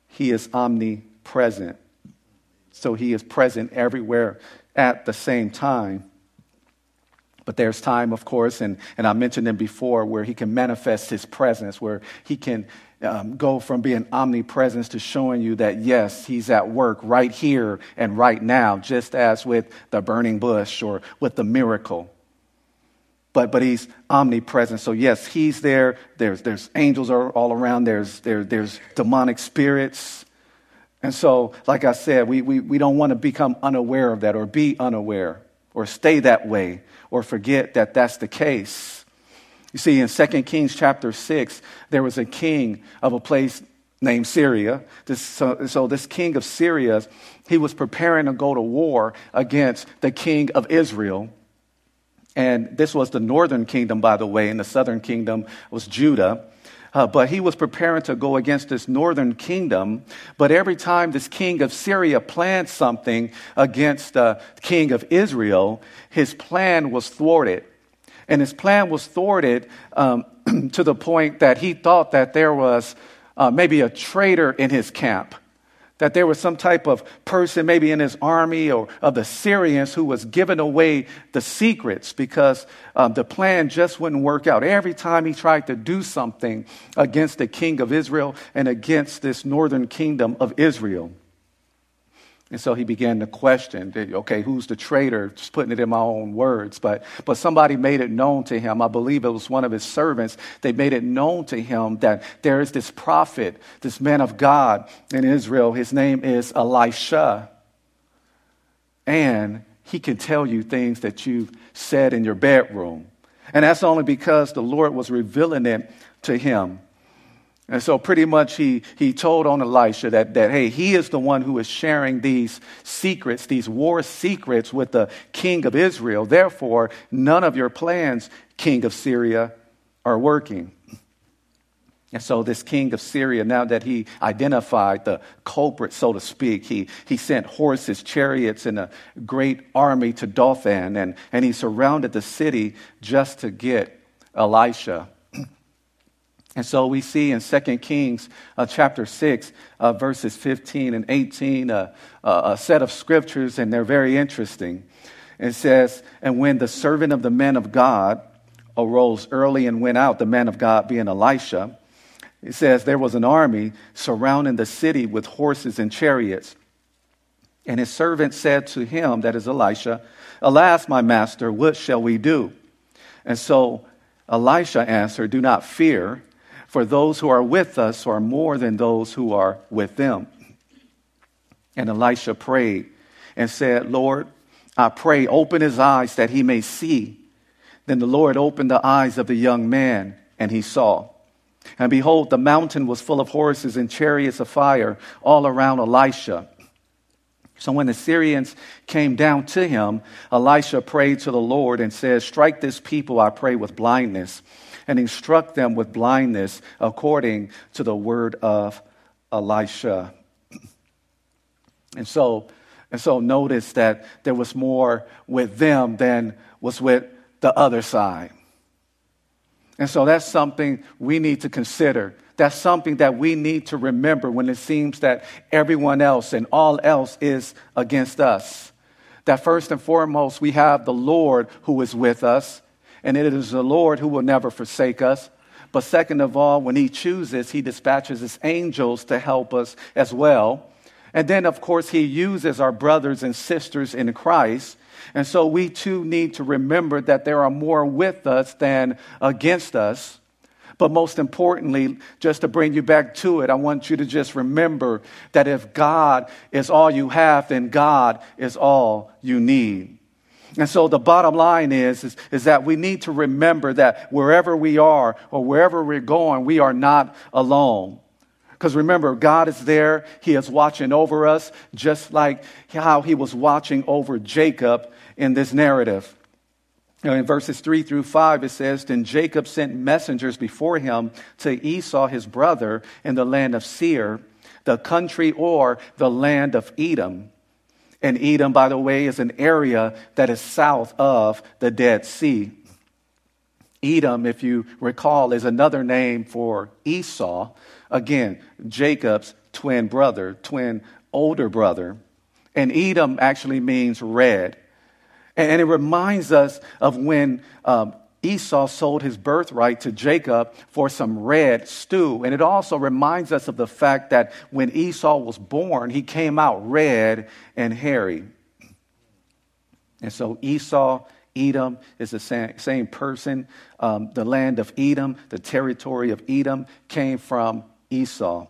He 0.08 0.32
is 0.32 0.50
omnipresent. 0.54 1.78
So 2.72 2.94
He 2.94 3.14
is 3.14 3.24
present 3.24 3.74
everywhere 3.74 4.40
at 4.76 5.06
the 5.06 5.14
same 5.14 5.50
time. 5.50 6.10
But 7.46 7.58
there's 7.58 7.82
time, 7.82 8.14
of 8.14 8.24
course, 8.24 8.62
and, 8.62 8.78
and 8.98 9.06
I 9.06 9.14
mentioned 9.14 9.46
them 9.46 9.58
before, 9.58 10.06
where 10.06 10.24
he 10.24 10.34
can 10.34 10.54
manifest 10.54 11.10
his 11.10 11.26
presence, 11.26 11.82
where 11.82 12.02
he 12.24 12.38
can 12.38 12.66
um, 13.02 13.36
go 13.36 13.60
from 13.60 13.82
being 13.82 14.08
omnipresence 14.14 14.90
to 14.90 15.00
showing 15.00 15.42
you 15.42 15.56
that, 15.56 15.80
yes, 15.80 16.26
he's 16.26 16.50
at 16.50 16.70
work 16.70 17.00
right 17.04 17.32
here 17.32 17.80
and 17.98 18.18
right 18.18 18.42
now, 18.42 18.78
just 18.78 19.14
as 19.14 19.46
with 19.46 19.70
the 19.90 20.02
burning 20.02 20.40
bush 20.40 20.82
or 20.82 21.02
with 21.20 21.36
the 21.36 21.44
miracle. 21.44 22.10
But, 23.34 23.52
but 23.52 23.62
he's 23.62 23.90
omnipresent. 24.10 24.80
So, 24.80 24.94
yes, 24.94 25.28
he's 25.28 25.60
there. 25.60 25.98
There's, 26.18 26.44
there's 26.44 26.70
angels 26.76 27.10
are 27.10 27.30
all 27.32 27.52
around, 27.52 27.84
there's, 27.84 28.22
there, 28.22 28.46
there's 28.46 28.80
demonic 28.96 29.38
spirits. 29.38 30.24
And 31.02 31.14
so, 31.14 31.52
like 31.68 31.84
I 31.84 31.92
said, 31.92 32.30
we, 32.30 32.42
we, 32.42 32.62
we 32.62 32.78
don't 32.78 32.98
want 32.98 33.10
to 33.10 33.16
become 33.16 33.58
unaware 33.62 34.14
of 34.14 34.22
that 34.22 34.38
or 34.38 34.46
be 34.46 34.78
unaware 34.80 35.42
or 35.74 35.86
stay 35.86 36.20
that 36.20 36.48
way 36.48 36.82
or 37.10 37.24
forget 37.24 37.74
that 37.74 37.94
that's 37.94 38.18
the 38.18 38.28
case. 38.28 39.06
You 39.72 39.80
see, 39.80 40.00
in 40.00 40.08
2 40.08 40.44
Kings 40.44 40.76
chapter 40.76 41.12
6, 41.12 41.62
there 41.90 42.04
was 42.04 42.18
a 42.18 42.26
king 42.26 42.84
of 43.02 43.14
a 43.14 43.20
place 43.20 43.62
named 44.02 44.28
Syria. 44.28 44.84
This, 45.06 45.22
so, 45.22 45.66
so, 45.66 45.88
this 45.88 46.06
king 46.06 46.36
of 46.36 46.44
Syria, 46.44 47.02
he 47.48 47.58
was 47.58 47.74
preparing 47.74 48.28
to 48.28 48.34
go 48.34 48.54
to 48.54 48.62
war 48.62 49.14
against 49.34 49.88
the 50.02 50.12
king 50.12 50.52
of 50.52 50.70
Israel. 50.70 51.30
And 52.36 52.78
this 52.78 52.94
was 52.94 53.10
the 53.10 53.20
northern 53.20 53.66
kingdom, 53.66 54.02
by 54.02 54.18
the 54.18 54.28
way, 54.28 54.50
and 54.50 54.60
the 54.60 54.64
southern 54.64 55.00
kingdom 55.00 55.46
was 55.72 55.88
Judah. 55.88 56.46
Uh, 56.94 57.08
but 57.08 57.30
he 57.30 57.40
was 57.40 57.56
preparing 57.56 58.04
to 58.04 58.16
go 58.16 58.36
against 58.36 58.70
this 58.70 58.88
northern 58.88 59.34
kingdom. 59.34 60.04
But 60.38 60.52
every 60.52 60.76
time 60.76 61.12
this 61.12 61.28
king 61.28 61.62
of 61.62 61.74
Syria 61.74 62.20
planned 62.20 62.70
something 62.70 63.32
against 63.56 64.14
the 64.14 64.42
king 64.62 64.92
of 64.92 65.04
Israel, 65.10 65.82
his 66.10 66.34
plan 66.34 66.92
was 66.92 67.10
thwarted. 67.10 67.64
And 68.28 68.40
his 68.42 68.54
plan 68.54 68.90
was 68.90 69.08
thwarted 69.08 69.70
um, 69.94 70.26
to 70.72 70.84
the 70.84 70.96
point 70.96 71.40
that 71.40 71.58
he 71.58 71.74
thought 71.74 72.12
that 72.12 72.34
there 72.34 72.54
was 72.54 72.96
uh, 73.36 73.50
maybe 73.50 73.82
a 73.82 73.90
traitor 73.90 74.52
in 74.52 74.70
his 74.70 74.92
camp 74.92 75.36
that 76.04 76.14
there 76.14 76.28
was 76.28 76.38
some 76.38 76.58
type 76.58 76.86
of 76.86 77.02
person, 77.24 77.66
maybe 77.66 77.90
in 77.90 78.02
his 78.02 78.18
army 78.22 78.70
or 78.70 78.90
of 79.02 79.16
the 79.16 79.24
Syrians, 79.24 79.94
who 79.94 80.04
was 80.04 80.26
giving 80.26 80.60
away 80.60 81.08
the 81.32 81.40
secrets 81.40 82.12
because 82.12 82.68
um, 82.94 83.14
the 83.14 83.24
plan 83.24 83.70
just 83.70 84.02
wouldn't 84.02 84.22
work 84.22 84.46
out. 84.46 84.66
Every 84.66 84.94
time 84.94 85.24
he 85.24 85.34
tried 85.34 85.68
to 85.68 85.78
do 85.78 86.04
something 86.04 86.66
against 86.98 87.38
the 87.38 87.48
king 87.48 87.80
of 87.80 87.94
Israel 87.94 88.36
and 88.54 88.68
against 88.68 89.22
this 89.22 89.46
northern 89.46 89.88
kingdom 89.88 90.36
of 90.42 90.54
Israel. 90.58 91.10
And 92.54 92.62
so 92.62 92.76
he 92.76 92.84
began 92.84 93.20
to 93.20 93.26
question, 93.26 93.92
okay, 93.98 94.44
who's 94.44 94.68
the 94.68 94.76
traitor? 94.76 95.30
Just 95.30 95.54
putting 95.54 95.72
it 95.72 95.80
in 95.80 95.90
my 95.90 95.98
own 95.98 96.36
words. 96.36 96.78
But, 96.78 97.04
but 97.26 97.36
somebody 97.36 97.78
made 97.78 98.00
it 98.00 98.12
known 98.12 98.44
to 98.44 98.60
him. 98.60 98.80
I 98.80 98.88
believe 98.88 99.26
it 99.26 99.30
was 99.30 99.50
one 99.50 99.64
of 99.64 99.72
his 99.72 99.84
servants. 99.84 100.38
They 100.62 100.72
made 100.72 100.94
it 100.94 101.04
known 101.04 101.46
to 101.46 101.60
him 101.60 101.98
that 102.02 102.22
there 102.44 102.62
is 102.62 102.72
this 102.72 102.92
prophet, 102.92 103.60
this 103.82 104.00
man 104.00 104.22
of 104.22 104.38
God 104.38 104.88
in 105.12 105.26
Israel. 105.26 105.74
His 105.74 105.92
name 105.92 106.24
is 106.24 106.54
Elisha. 106.56 107.50
And 109.08 109.64
he 109.86 109.98
can 109.98 110.18
tell 110.18 110.46
you 110.46 110.62
things 110.62 111.00
that 111.00 111.26
you've 111.26 111.50
said 111.74 112.14
in 112.14 112.24
your 112.24 112.36
bedroom. 112.36 113.08
And 113.52 113.64
that's 113.66 113.82
only 113.82 114.04
because 114.04 114.54
the 114.54 114.62
Lord 114.62 114.94
was 114.94 115.10
revealing 115.10 115.66
it 115.66 115.90
to 116.22 116.38
him. 116.38 116.82
And 117.70 117.82
so, 117.82 117.98
pretty 117.98 118.26
much, 118.26 118.58
he, 118.58 118.84
he 118.98 119.14
told 119.14 119.48
on 119.48 119.62
Elisha 119.62 120.10
that, 120.10 120.34
that, 120.34 120.52
hey, 120.52 120.68
he 120.68 120.96
is 120.96 121.10
the 121.10 121.20
one 121.20 121.42
who 121.42 121.60
is 121.60 121.68
sharing 121.68 122.20
these 122.20 122.60
secrets, 122.84 123.46
these 123.46 123.70
war 123.70 124.04
secrets 124.04 124.74
with 124.74 124.92
the 124.92 125.10
king 125.32 125.66
of 125.66 125.74
Israel. 125.74 126.26
Therefore, 126.26 126.90
none 127.10 127.46
of 127.46 127.56
your 127.56 127.70
plans, 127.70 128.30
king 128.58 128.84
of 128.84 128.94
Syria, 128.94 129.54
are 130.04 130.20
working. 130.20 130.74
And 132.12 132.22
so, 132.22 132.44
this 132.44 132.64
king 132.64 132.94
of 132.94 133.00
Syria, 133.00 133.46
now 133.46 133.64
that 133.64 133.84
he 133.84 134.08
identified 134.22 135.06
the 135.06 135.22
culprit, 135.46 135.94
so 135.94 136.12
to 136.12 136.20
speak, 136.20 136.66
he, 136.66 136.90
he 137.06 137.16
sent 137.16 137.46
horses, 137.46 138.04
chariots, 138.04 138.66
and 138.66 138.78
a 138.78 138.92
great 139.26 139.62
army 139.74 140.12
to 140.14 140.28
Dothan, 140.28 140.98
and, 140.98 141.16
and 141.32 141.46
he 141.46 141.54
surrounded 141.54 142.12
the 142.12 142.22
city 142.22 142.76
just 143.02 143.40
to 143.40 143.50
get 143.50 144.00
Elisha. 144.36 145.08
And 146.56 146.66
so 146.66 146.86
we 146.86 147.02
see 147.02 147.32
in 147.32 147.40
2 147.40 147.78
Kings 147.80 148.30
uh, 148.58 148.66
chapter 148.66 149.06
6, 149.06 149.52
uh, 149.80 149.94
verses 149.94 150.36
15 150.36 150.94
and 150.94 151.06
18, 151.10 151.72
uh, 151.72 151.94
uh, 152.24 152.42
a 152.46 152.58
set 152.58 152.82
of 152.82 152.92
scriptures, 152.92 153.58
and 153.58 153.74
they're 153.74 153.84
very 153.84 154.18
interesting. 154.18 154.84
It 155.40 155.54
says, 155.54 156.04
And 156.22 156.38
when 156.38 156.60
the 156.60 156.68
servant 156.68 157.12
of 157.12 157.24
the 157.24 157.32
man 157.32 157.58
of 157.58 157.72
God 157.72 158.22
arose 158.78 159.28
early 159.32 159.66
and 159.66 159.82
went 159.82 159.98
out, 159.98 160.20
the 160.20 160.26
man 160.28 160.48
of 160.48 160.60
God 160.60 160.88
being 160.88 161.08
Elisha, 161.08 161.78
it 162.44 162.54
says, 162.54 162.84
There 162.84 163.00
was 163.00 163.16
an 163.16 163.24
army 163.24 163.72
surrounding 163.96 164.56
the 164.56 164.66
city 164.68 165.08
with 165.08 165.26
horses 165.26 165.80
and 165.80 165.92
chariots. 165.92 166.56
And 167.66 167.80
his 167.80 167.90
servant 167.90 168.34
said 168.34 168.68
to 168.68 168.82
him, 168.82 169.22
that 169.22 169.36
is 169.36 169.48
Elisha, 169.48 170.02
Alas, 170.42 170.90
my 170.90 171.02
master, 171.02 171.52
what 171.52 171.78
shall 171.78 172.02
we 172.02 172.18
do? 172.18 172.52
And 173.24 173.40
so 173.40 173.86
Elisha 174.28 174.82
answered, 174.82 175.32
Do 175.32 175.40
not 175.40 175.64
fear 175.64 176.22
for 176.74 176.86
those 176.86 177.20
who 177.20 177.30
are 177.30 177.44
with 177.44 177.78
us 177.78 178.08
are 178.08 178.20
more 178.20 178.58
than 178.58 178.78
those 178.78 179.14
who 179.14 179.34
are 179.34 179.60
with 179.70 179.96
them. 179.96 180.26
And 181.76 181.88
Elisha 181.88 182.34
prayed 182.34 182.90
and 183.36 183.48
said, 183.48 183.92
Lord, 183.92 184.26
I 184.76 184.90
pray, 184.90 185.28
open 185.28 185.62
his 185.62 185.78
eyes 185.78 186.16
that 186.16 186.32
he 186.32 186.42
may 186.42 186.62
see. 186.62 187.20
Then 187.86 188.00
the 188.00 188.08
Lord 188.08 188.38
opened 188.38 188.72
the 188.72 188.84
eyes 188.84 189.20
of 189.20 189.28
the 189.28 189.36
young 189.36 189.70
man, 189.70 190.18
and 190.40 190.50
he 190.50 190.64
saw. 190.64 191.10
And 191.78 191.92
behold, 191.92 192.32
the 192.32 192.40
mountain 192.40 192.88
was 192.88 193.02
full 193.02 193.22
of 193.22 193.30
horses 193.30 193.78
and 193.78 193.88
chariots 193.88 194.40
of 194.40 194.48
fire 194.48 194.98
all 195.22 195.46
around 195.46 195.78
Elisha. 195.78 196.50
So 197.60 197.72
when 197.72 197.86
the 197.86 197.94
Syrians 197.94 198.56
came 198.88 199.16
down 199.16 199.46
to 199.46 199.68
him, 199.68 200.02
Elisha 200.32 200.82
prayed 200.82 201.20
to 201.20 201.30
the 201.30 201.38
Lord 201.40 201.80
and 201.80 201.94
said, 201.94 202.24
Strike 202.24 202.62
this 202.62 202.80
people, 202.80 203.20
I 203.20 203.30
pray, 203.30 203.56
with 203.56 203.76
blindness 203.76 204.42
and 204.88 205.00
instruct 205.00 205.56
them 205.56 205.76
with 205.76 205.94
blindness 205.94 206.62
according 206.80 207.52
to 207.74 207.84
the 207.84 207.96
word 207.96 208.36
of 208.42 208.82
Elisha. 209.32 210.14
And 211.96 212.08
so, 212.08 212.48
and 212.92 213.00
so 213.00 213.20
notice 213.20 213.74
that 213.74 214.06
there 214.24 214.34
was 214.34 214.56
more 214.56 215.06
with 215.28 215.58
them 215.58 215.98
than 215.98 216.36
was 216.62 216.82
with 216.82 217.06
the 217.42 217.54
other 217.58 217.82
side. 217.82 218.32
And 219.78 219.90
so 219.90 220.06
that's 220.06 220.26
something 220.26 220.84
we 221.00 221.20
need 221.20 221.42
to 221.42 221.50
consider. 221.50 222.16
That's 222.38 222.56
something 222.56 222.98
that 222.98 223.18
we 223.18 223.36
need 223.36 223.68
to 223.68 223.78
remember 223.78 224.32
when 224.32 224.50
it 224.50 224.58
seems 224.58 225.02
that 225.02 225.24
everyone 225.52 226.02
else 226.02 226.34
and 226.34 226.48
all 226.52 226.80
else 226.84 227.18
is 227.22 227.54
against 227.76 228.20
us. 228.20 228.72
That 229.26 229.44
first 229.44 229.72
and 229.72 229.82
foremost, 229.82 230.42
we 230.42 230.52
have 230.52 230.86
the 230.86 230.94
Lord 230.94 231.48
who 231.64 231.82
is 231.82 231.96
with 231.96 232.24
us 232.24 232.62
and 233.04 233.18
it 233.18 233.34
is 233.34 233.52
the 233.52 233.64
Lord 233.64 234.00
who 234.00 234.08
will 234.08 234.22
never 234.22 234.50
forsake 234.50 235.02
us. 235.02 235.30
But 235.72 235.84
second 235.84 236.22
of 236.22 236.38
all, 236.38 236.62
when 236.62 236.76
He 236.76 236.88
chooses, 236.88 237.52
He 237.52 237.62
dispatches 237.62 238.22
His 238.22 238.40
angels 238.44 239.06
to 239.06 239.20
help 239.20 239.54
us 239.54 239.76
as 239.96 240.14
well. 240.14 240.70
And 241.14 241.28
then, 241.28 241.46
of 241.46 241.62
course, 241.62 241.90
He 241.90 242.02
uses 242.02 242.60
our 242.60 242.72
brothers 242.72 243.24
and 243.24 243.36
sisters 243.36 243.94
in 243.94 244.14
Christ. 244.14 244.78
And 245.14 245.28
so 245.28 245.46
we 245.46 245.70
too 245.70 246.06
need 246.06 246.36
to 246.36 246.44
remember 246.44 247.02
that 247.02 247.26
there 247.26 247.44
are 247.44 247.50
more 247.50 247.86
with 247.86 248.26
us 248.26 248.54
than 248.54 248.98
against 249.22 249.76
us. 249.76 250.20
But 250.78 250.92
most 250.92 251.20
importantly, 251.20 251.98
just 252.20 252.42
to 252.42 252.48
bring 252.48 252.74
you 252.74 252.82
back 252.82 253.14
to 253.16 253.42
it, 253.42 253.50
I 253.50 253.56
want 253.56 253.90
you 253.90 253.98
to 253.98 254.06
just 254.06 254.36
remember 254.36 255.02
that 255.32 255.48
if 255.48 255.74
God 255.74 256.32
is 256.52 256.70
all 256.70 256.90
you 256.90 257.10
have, 257.10 257.50
then 257.50 257.70
God 257.70 258.22
is 258.38 258.58
all 258.58 259.12
you 259.22 259.40
need. 259.40 260.00
And 260.58 260.70
so 260.70 260.88
the 260.88 261.00
bottom 261.00 261.34
line 261.34 261.72
is, 261.72 262.04
is, 262.04 262.16
is, 262.32 262.44
that 262.44 262.64
we 262.64 262.76
need 262.76 263.04
to 263.04 263.12
remember 263.12 263.74
that 263.74 264.12
wherever 264.12 264.56
we 264.56 264.78
are 264.78 265.16
or 265.32 265.44
wherever 265.44 265.84
we're 265.84 266.00
going, 266.00 266.46
we 266.46 266.60
are 266.60 266.74
not 266.74 267.16
alone. 267.34 268.00
Because 268.52 268.76
remember, 268.76 269.16
God 269.16 269.48
is 269.48 269.66
there. 269.66 270.06
He 270.22 270.36
is 270.36 270.50
watching 270.50 270.94
over 270.94 271.28
us, 271.28 271.52
just 271.74 272.14
like 272.14 272.44
how 272.70 273.02
he 273.02 273.16
was 273.16 273.34
watching 273.34 273.84
over 273.88 274.20
Jacob 274.20 274.92
in 275.18 275.34
this 275.34 275.54
narrative. 275.54 276.16
in 277.04 277.26
verses 277.26 277.60
3 277.60 277.84
through 277.84 278.04
5, 278.04 278.44
it 278.44 278.50
says, 278.50 278.86
Then 278.86 279.04
Jacob 279.04 279.48
sent 279.48 279.76
messengers 279.76 280.38
before 280.38 280.78
him 280.78 281.12
to 281.40 281.66
Esau, 281.66 282.08
his 282.08 282.28
brother, 282.28 282.84
in 283.04 283.16
the 283.16 283.26
land 283.26 283.56
of 283.56 283.66
Seir, 283.66 284.22
the 284.66 284.78
country 284.78 285.32
or 285.32 285.80
the 285.98 286.10
land 286.10 286.56
of 286.56 286.72
Edom 286.78 287.33
and 288.04 288.22
Edom, 288.22 288.52
by 288.52 288.68
the 288.68 288.78
way, 288.78 289.06
is 289.06 289.18
an 289.18 289.32
area 289.40 289.98
that 290.16 290.30
is 290.30 290.42
south 290.42 290.94
of 291.00 291.42
the 291.60 291.72
Dead 291.72 292.06
Sea. 292.06 292.52
Edom, 293.82 294.26
if 294.26 294.44
you 294.44 294.66
recall, 294.82 295.32
is 295.32 295.46
another 295.46 295.84
name 295.84 296.26
for 296.26 296.70
Esau. 296.84 297.52
Again, 297.90 298.42
Jacob's 298.68 299.34
twin 299.54 299.88
brother, 299.88 300.38
twin 300.44 300.84
older 301.14 301.48
brother. 301.48 301.98
And 302.54 302.72
Edom 302.72 303.18
actually 303.22 303.62
means 303.62 304.02
red. 304.02 304.58
And 305.36 305.62
it 305.62 305.66
reminds 305.66 306.32
us 306.32 306.60
of 306.82 306.98
when 306.98 307.42
um, 307.66 307.96
Esau 308.24 308.68
sold 308.68 309.04
his 309.04 309.18
birthright 309.18 309.82
to 309.82 309.92
Jacob 309.92 310.54
for 310.70 310.90
some 310.90 311.20
red 311.20 311.68
stew. 311.68 312.24
And 312.24 312.34
it 312.34 312.42
also 312.42 312.78
reminds 312.78 313.32
us 313.32 313.48
of 313.48 313.58
the 313.58 313.68
fact 313.68 314.12
that 314.12 314.32
when 314.50 314.72
Esau 314.72 315.18
was 315.18 315.38
born, 315.38 315.90
he 315.90 316.02
came 316.02 316.40
out 316.40 316.70
red 316.70 317.30
and 317.56 317.74
hairy. 317.74 318.24
And 320.02 320.12
so 320.12 320.38
Esau, 320.42 321.06
Edom 321.36 321.78
is 322.00 322.12
the 322.12 322.20
same, 322.20 322.58
same 322.58 322.88
person. 322.88 323.48
Um, 323.80 324.12
the 324.14 324.26
land 324.26 324.60
of 324.60 324.72
Edom, 324.78 325.18
the 325.30 325.40
territory 325.40 326.12
of 326.12 326.24
Edom, 326.28 326.68
came 326.88 327.18
from 327.18 327.64
Esau. 327.90 328.48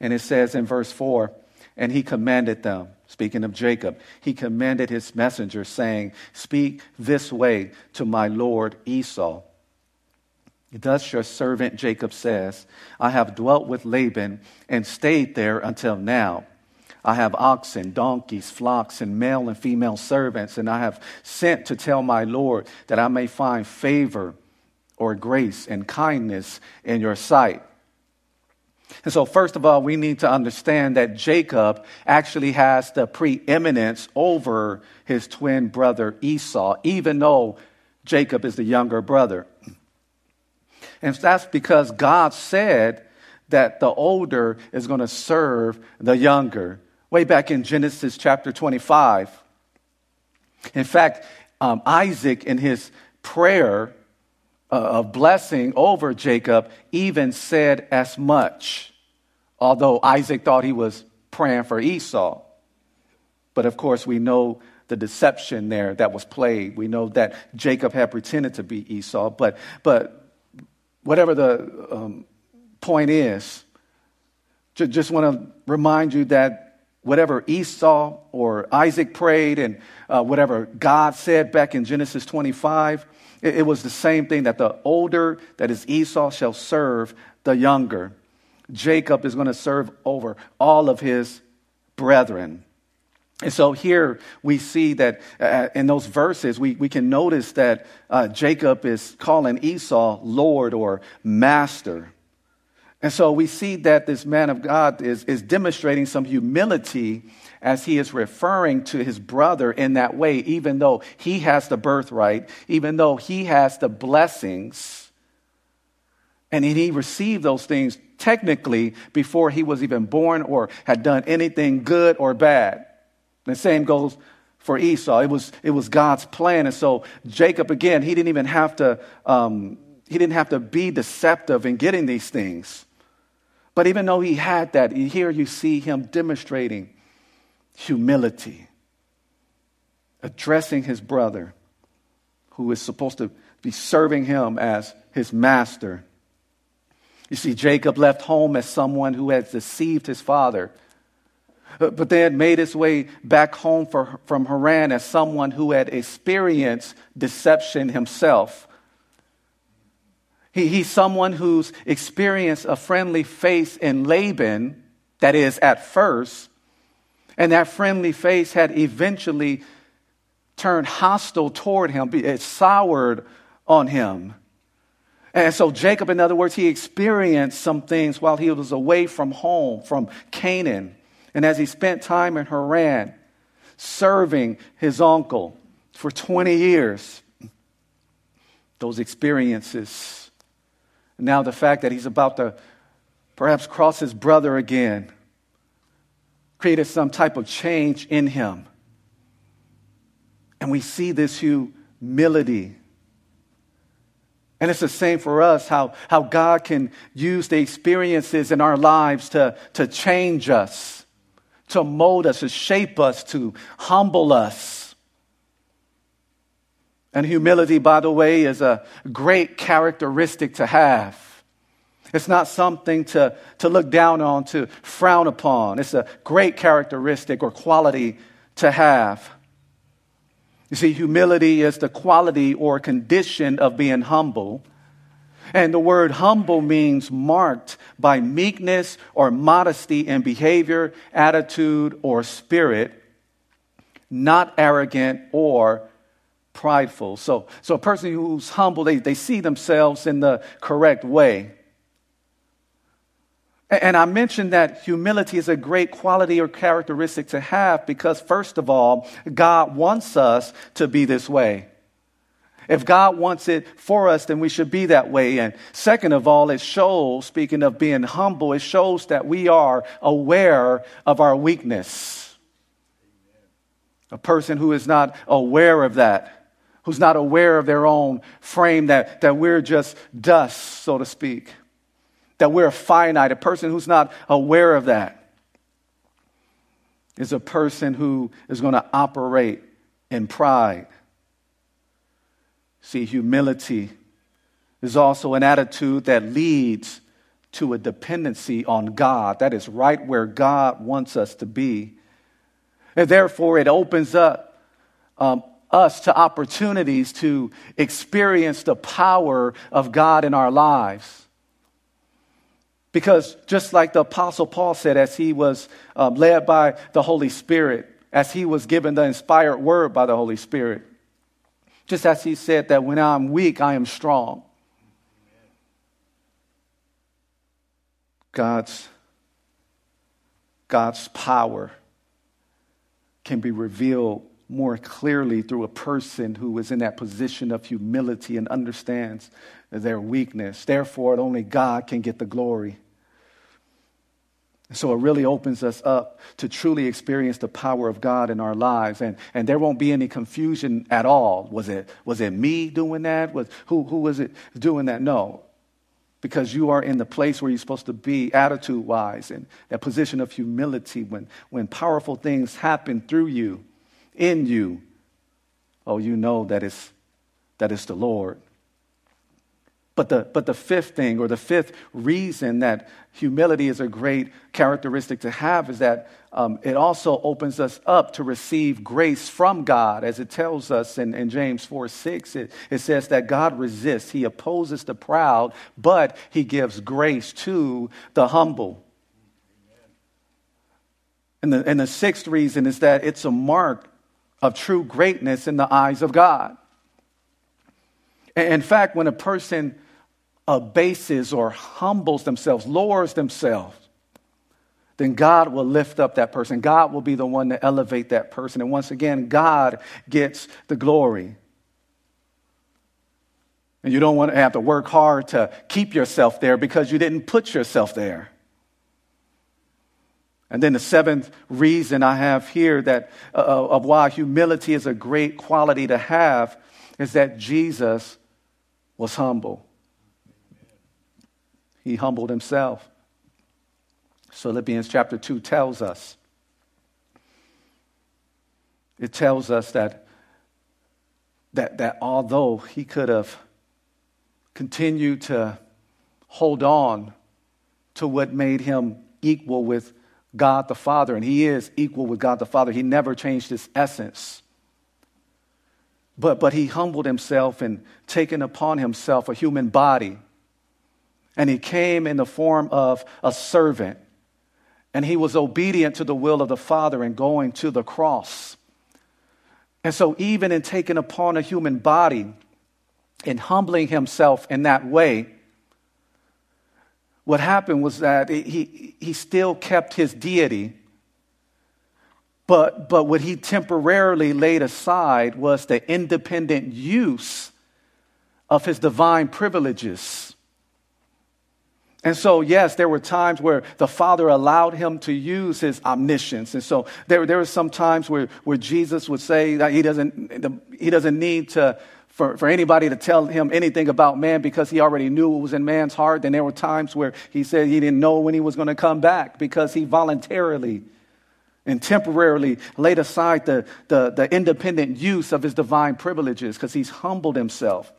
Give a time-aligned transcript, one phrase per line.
[0.00, 1.32] And it says in verse 4
[1.76, 7.72] and he commanded them Speaking of Jacob, he commanded his messenger, saying, Speak this way
[7.92, 9.42] to my lord Esau.
[10.72, 12.66] Thus your servant Jacob says,
[12.98, 16.46] I have dwelt with Laban and stayed there until now.
[17.04, 21.76] I have oxen, donkeys, flocks, and male and female servants, and I have sent to
[21.76, 24.34] tell my Lord that I may find favor
[24.96, 27.62] or grace and kindness in your sight.
[29.04, 34.08] And so, first of all, we need to understand that Jacob actually has the preeminence
[34.14, 37.56] over his twin brother Esau, even though
[38.04, 39.46] Jacob is the younger brother.
[41.00, 43.04] And that's because God said
[43.48, 46.80] that the older is going to serve the younger.
[47.10, 49.42] Way back in Genesis chapter 25.
[50.74, 51.26] In fact,
[51.60, 52.90] um, Isaac, in his
[53.22, 53.92] prayer
[54.72, 58.94] uh, of blessing over Jacob, even said as much,
[59.58, 62.40] although Isaac thought he was praying for Esau.
[63.52, 66.76] But of course, we know the deception there that was played.
[66.76, 70.30] We know that Jacob had pretended to be Esau, but, but
[71.04, 72.24] whatever the um,
[72.80, 73.64] point is,
[74.74, 81.14] just want to remind you that whatever Esau or Isaac prayed and uh, whatever God
[81.14, 83.06] said back in Genesis 25,
[83.42, 88.12] it, was the same thing that the older, that is Esau, shall serve the younger.
[88.70, 91.42] Jacob is going to serve over all of his
[91.96, 92.64] brethren.
[93.42, 97.86] And so here we see that uh, in those verses, we, we can notice that
[98.08, 102.12] uh, Jacob is calling Esau Lord or Master.
[103.02, 107.24] And so we see that this man of God is, is demonstrating some humility
[107.60, 111.76] as he is referring to his brother in that way, even though he has the
[111.76, 115.10] birthright, even though he has the blessings.
[116.52, 121.82] And he received those things technically before he was even born or had done anything
[121.82, 122.86] good or bad.
[123.46, 124.16] The same goes
[124.58, 125.20] for Esau.
[125.20, 126.66] It was, it was God's plan.
[126.66, 130.92] And so Jacob, again, he didn't even have to, um, he didn't have to be
[130.92, 132.86] deceptive in getting these things.
[133.74, 136.90] But even though he had that, here you see him demonstrating
[137.74, 138.68] humility,
[140.22, 141.54] addressing his brother
[142.52, 143.30] who is supposed to
[143.62, 146.04] be serving him as his master.
[147.30, 150.70] You see, Jacob left home as someone who had deceived his father
[151.80, 155.88] uh, but then made his way back home for, from Haran as someone who had
[155.88, 158.68] experienced deception himself.
[160.52, 164.82] He, he's someone who's experienced a friendly face in Laban,
[165.20, 166.50] that is, at first,
[167.36, 169.62] and that friendly face had eventually
[170.56, 173.26] turned hostile toward him, it soured
[173.66, 174.34] on him.
[175.34, 179.30] And so, Jacob, in other words, he experienced some things while he was away from
[179.30, 180.94] home, from Canaan.
[181.32, 183.14] And as he spent time in Haran
[183.78, 185.56] serving his uncle
[185.94, 187.22] for 20 years,
[188.78, 190.21] those experiences,
[191.18, 192.54] now the fact that he's about to
[193.36, 195.10] perhaps cross his brother again,
[196.58, 198.66] created some type of change in him.
[200.60, 202.76] And we see this humility.
[204.60, 208.76] And it's the same for us how, how God can use the experiences in our
[208.76, 211.02] lives to, to change us
[211.72, 214.81] to mold us, to shape us, to humble us.
[217.14, 221.18] And humility, by the way, is a great characteristic to have.
[222.12, 225.78] It's not something to, to look down on, to frown upon.
[225.78, 228.18] It's a great characteristic or quality
[228.56, 229.30] to have.
[230.70, 234.62] You see, humility is the quality or condition of being humble.
[235.54, 242.92] And the word humble means marked by meekness or modesty in behavior, attitude, or spirit,
[244.10, 245.88] not arrogant or
[246.52, 247.16] prideful.
[247.16, 251.52] So, so a person who's humble, they, they see themselves in the correct way.
[253.70, 258.58] And I mentioned that humility is a great quality or characteristic to have because, first
[258.58, 261.68] of all, God wants us to be this way.
[262.68, 265.38] If God wants it for us, then we should be that way.
[265.38, 269.84] And second of all, it shows, speaking of being humble, it shows that we are
[270.00, 272.36] aware of our weakness.
[274.10, 276.41] A person who is not aware of that,
[276.82, 281.52] who's not aware of their own frame, that, that we're just dust, so to speak,
[282.38, 285.18] that we're finite, a person who's not aware of that
[287.18, 289.62] is a person who is going to operate
[290.10, 290.86] in pride
[292.82, 293.90] See, humility
[294.82, 297.00] is also an attitude that leads
[297.52, 299.38] to a dependency on God.
[299.38, 301.94] That is right where God wants us to be.
[302.96, 304.60] And therefore, it opens up
[305.16, 311.26] um, us to opportunities to experience the power of God in our lives.
[312.92, 317.30] Because just like the Apostle Paul said, as he was um, led by the Holy
[317.30, 320.82] Spirit, as he was given the inspired word by the Holy Spirit,
[321.86, 324.42] just as he said that when I'm weak, I am strong.
[328.32, 328.88] God's,
[330.68, 331.70] God's power
[333.24, 338.36] can be revealed more clearly through a person who is in that position of humility
[338.36, 339.30] and understands
[339.70, 340.64] their weakness.
[340.64, 342.78] Therefore, only God can get the glory.
[344.72, 348.54] So it really opens us up to truly experience the power of God in our
[348.54, 349.00] lives.
[349.00, 351.48] And, and there won't be any confusion at all.
[351.50, 353.34] Was it, was it me doing that?
[353.34, 355.02] Was, who, who was it doing that?
[355.02, 355.42] No
[356.22, 359.80] because you are in the place where you're supposed to be attitude wise and that
[359.80, 363.62] position of humility when, when powerful things happen through you,
[364.14, 364.82] in you.
[365.86, 366.92] Oh, you know that it's,
[367.58, 368.40] that it's the Lord.
[369.94, 374.32] But the, but the fifth thing, or the fifth reason that humility is a great
[374.52, 379.64] characteristic to have, is that um, it also opens us up to receive grace from
[379.64, 380.02] God.
[380.02, 384.12] As it tells us in, in James 4 6, it, it says that God resists,
[384.12, 388.82] He opposes the proud, but He gives grace to the humble.
[391.42, 393.91] And the, and the sixth reason is that it's a mark
[394.42, 396.56] of true greatness in the eyes of God.
[398.36, 399.78] In fact, when a person
[400.48, 403.76] abases or humbles themselves, lowers themselves,
[404.96, 406.60] then God will lift up that person.
[406.60, 408.60] God will be the one to elevate that person.
[408.60, 409.78] And once again, God
[410.08, 411.36] gets the glory.
[413.84, 416.98] And you don't want to have to work hard to keep yourself there because you
[416.98, 418.31] didn't put yourself there.
[420.52, 424.92] And then the seventh reason I have here that uh, of why humility is a
[424.92, 426.60] great quality to have
[426.98, 428.18] is that Jesus
[428.98, 429.64] was humble.
[431.82, 432.86] He humbled himself.
[434.30, 436.18] Philippians chapter 2 tells us.
[438.98, 440.06] It tells us that,
[441.54, 443.38] that, that although he could have
[444.52, 445.58] continued to
[446.26, 447.14] hold on
[447.94, 449.94] to what made him equal with
[450.34, 453.68] God the Father, and he is equal with God the Father, he never changed his
[453.74, 454.42] essence.
[456.18, 460.18] But, but he humbled himself and taken upon himself a human body
[461.36, 463.98] and he came in the form of a servant.
[464.94, 468.58] And he was obedient to the will of the Father in going to the cross.
[469.84, 472.34] And so, even in taking upon a human body
[473.24, 475.28] and humbling himself in that way,
[477.24, 480.74] what happened was that he, he still kept his deity,
[482.46, 487.52] but, but what he temporarily laid aside was the independent use
[488.50, 490.34] of his divine privileges.
[492.04, 496.52] And so, yes, there were times where the Father allowed him to use his omniscience.
[496.52, 500.66] And so there, there were some times where, where Jesus would say that he doesn't,
[500.80, 501.78] he doesn't need to,
[502.12, 505.54] for, for anybody to tell him anything about man because he already knew what was
[505.54, 506.24] in man's heart.
[506.26, 508.74] And there were times where he said he didn't know when he was going to
[508.74, 510.82] come back because he voluntarily
[511.64, 516.90] and temporarily laid aside the, the, the independent use of his divine privileges because he's
[516.90, 517.90] humbled himself.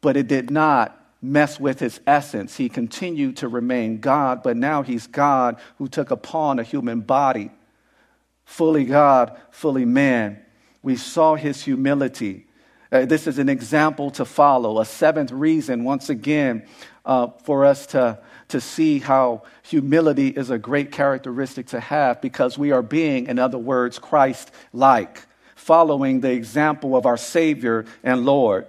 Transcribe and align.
But 0.00 0.16
it 0.16 0.26
did 0.26 0.50
not 0.50 1.00
mess 1.22 1.60
with 1.60 1.78
his 1.78 2.00
essence. 2.08 2.56
He 2.56 2.68
continued 2.68 3.36
to 3.36 3.48
remain 3.48 4.00
God, 4.00 4.42
but 4.42 4.56
now 4.56 4.82
he's 4.82 5.06
God 5.06 5.60
who 5.78 5.86
took 5.86 6.10
upon 6.10 6.58
a 6.58 6.64
human 6.64 7.02
body, 7.02 7.52
fully 8.44 8.84
God, 8.84 9.38
fully 9.50 9.84
man. 9.84 10.40
We 10.82 10.96
saw 10.96 11.36
his 11.36 11.62
humility. 11.62 12.46
Uh, 12.94 13.04
this 13.04 13.26
is 13.26 13.40
an 13.40 13.48
example 13.48 14.08
to 14.08 14.24
follow, 14.24 14.78
a 14.78 14.84
seventh 14.84 15.32
reason, 15.32 15.82
once 15.82 16.10
again, 16.10 16.64
uh, 17.04 17.26
for 17.42 17.64
us 17.64 17.86
to, 17.86 18.16
to 18.46 18.60
see 18.60 19.00
how 19.00 19.42
humility 19.64 20.28
is 20.28 20.48
a 20.48 20.58
great 20.58 20.92
characteristic 20.92 21.66
to 21.66 21.80
have 21.80 22.20
because 22.20 22.56
we 22.56 22.70
are 22.70 22.82
being, 22.82 23.26
in 23.26 23.40
other 23.40 23.58
words, 23.58 23.98
Christ 23.98 24.52
like, 24.72 25.26
following 25.56 26.20
the 26.20 26.30
example 26.30 26.94
of 26.94 27.04
our 27.04 27.16
Savior 27.16 27.84
and 28.04 28.24
Lord. 28.24 28.68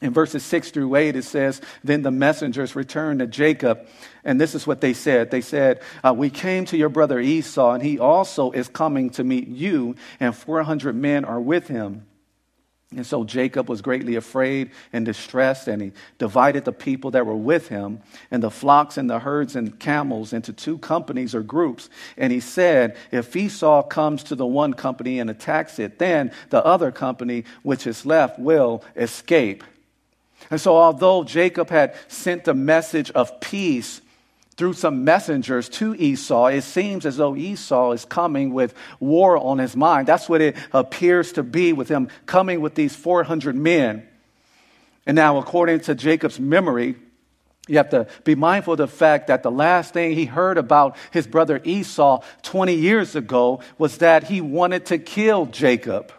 In 0.00 0.12
verses 0.12 0.44
6 0.44 0.70
through 0.70 0.94
8, 0.94 1.16
it 1.16 1.24
says, 1.24 1.60
Then 1.82 2.02
the 2.02 2.12
messengers 2.12 2.76
returned 2.76 3.18
to 3.18 3.26
Jacob, 3.26 3.88
and 4.22 4.40
this 4.40 4.54
is 4.54 4.68
what 4.68 4.80
they 4.80 4.92
said. 4.92 5.32
They 5.32 5.40
said, 5.40 5.82
uh, 6.04 6.14
We 6.16 6.30
came 6.30 6.64
to 6.66 6.76
your 6.76 6.90
brother 6.90 7.18
Esau, 7.18 7.72
and 7.72 7.82
he 7.82 7.98
also 7.98 8.52
is 8.52 8.68
coming 8.68 9.10
to 9.10 9.24
meet 9.24 9.48
you, 9.48 9.96
and 10.20 10.32
400 10.32 10.94
men 10.94 11.24
are 11.24 11.40
with 11.40 11.66
him. 11.66 12.06
And 12.96 13.06
so 13.06 13.24
Jacob 13.24 13.68
was 13.68 13.82
greatly 13.82 14.16
afraid 14.16 14.70
and 14.90 15.04
distressed, 15.04 15.68
and 15.68 15.82
he 15.82 15.92
divided 16.16 16.64
the 16.64 16.72
people 16.72 17.10
that 17.10 17.26
were 17.26 17.36
with 17.36 17.68
him 17.68 18.00
and 18.30 18.42
the 18.42 18.50
flocks 18.50 18.96
and 18.96 19.08
the 19.08 19.18
herds 19.18 19.54
and 19.54 19.78
camels 19.78 20.32
into 20.32 20.52
two 20.52 20.78
companies 20.78 21.34
or 21.34 21.42
groups. 21.42 21.90
And 22.16 22.32
he 22.32 22.40
said, 22.40 22.96
If 23.12 23.36
Esau 23.36 23.82
comes 23.82 24.22
to 24.24 24.34
the 24.34 24.46
one 24.46 24.72
company 24.72 25.20
and 25.20 25.28
attacks 25.28 25.78
it, 25.78 25.98
then 25.98 26.32
the 26.48 26.64
other 26.64 26.90
company 26.90 27.44
which 27.62 27.86
is 27.86 28.06
left 28.06 28.38
will 28.38 28.82
escape. 28.96 29.62
And 30.50 30.60
so, 30.60 30.76
although 30.76 31.22
Jacob 31.22 31.68
had 31.68 31.94
sent 32.08 32.48
a 32.48 32.54
message 32.54 33.10
of 33.10 33.40
peace 33.40 34.00
through 34.56 34.72
some 34.72 35.04
messengers 35.04 35.68
to 35.68 35.94
Esau, 35.94 36.46
it 36.46 36.62
seems 36.62 37.04
as 37.04 37.18
though 37.18 37.36
Esau 37.36 37.92
is 37.92 38.04
coming 38.04 38.54
with 38.54 38.74
war 39.00 39.36
on 39.36 39.58
his 39.58 39.76
mind. 39.76 40.08
That's 40.08 40.28
what 40.28 40.40
it 40.40 40.56
appears 40.72 41.32
to 41.32 41.42
be 41.42 41.72
with 41.72 41.88
him 41.88 42.08
coming 42.24 42.60
with 42.60 42.74
these 42.74 42.96
400 42.96 43.54
men. 43.54 44.06
And 45.06 45.14
now, 45.14 45.36
according 45.38 45.80
to 45.80 45.94
Jacob's 45.94 46.40
memory, 46.40 46.96
you 47.68 47.76
have 47.76 47.90
to 47.90 48.06
be 48.24 48.34
mindful 48.34 48.74
of 48.74 48.78
the 48.78 48.88
fact 48.88 49.26
that 49.26 49.42
the 49.42 49.50
last 49.50 49.92
thing 49.92 50.12
he 50.12 50.24
heard 50.24 50.56
about 50.56 50.96
his 51.10 51.26
brother 51.26 51.60
Esau 51.62 52.22
20 52.42 52.74
years 52.74 53.14
ago 53.14 53.60
was 53.76 53.98
that 53.98 54.24
he 54.24 54.40
wanted 54.40 54.86
to 54.86 54.98
kill 54.98 55.46
Jacob. 55.46 56.12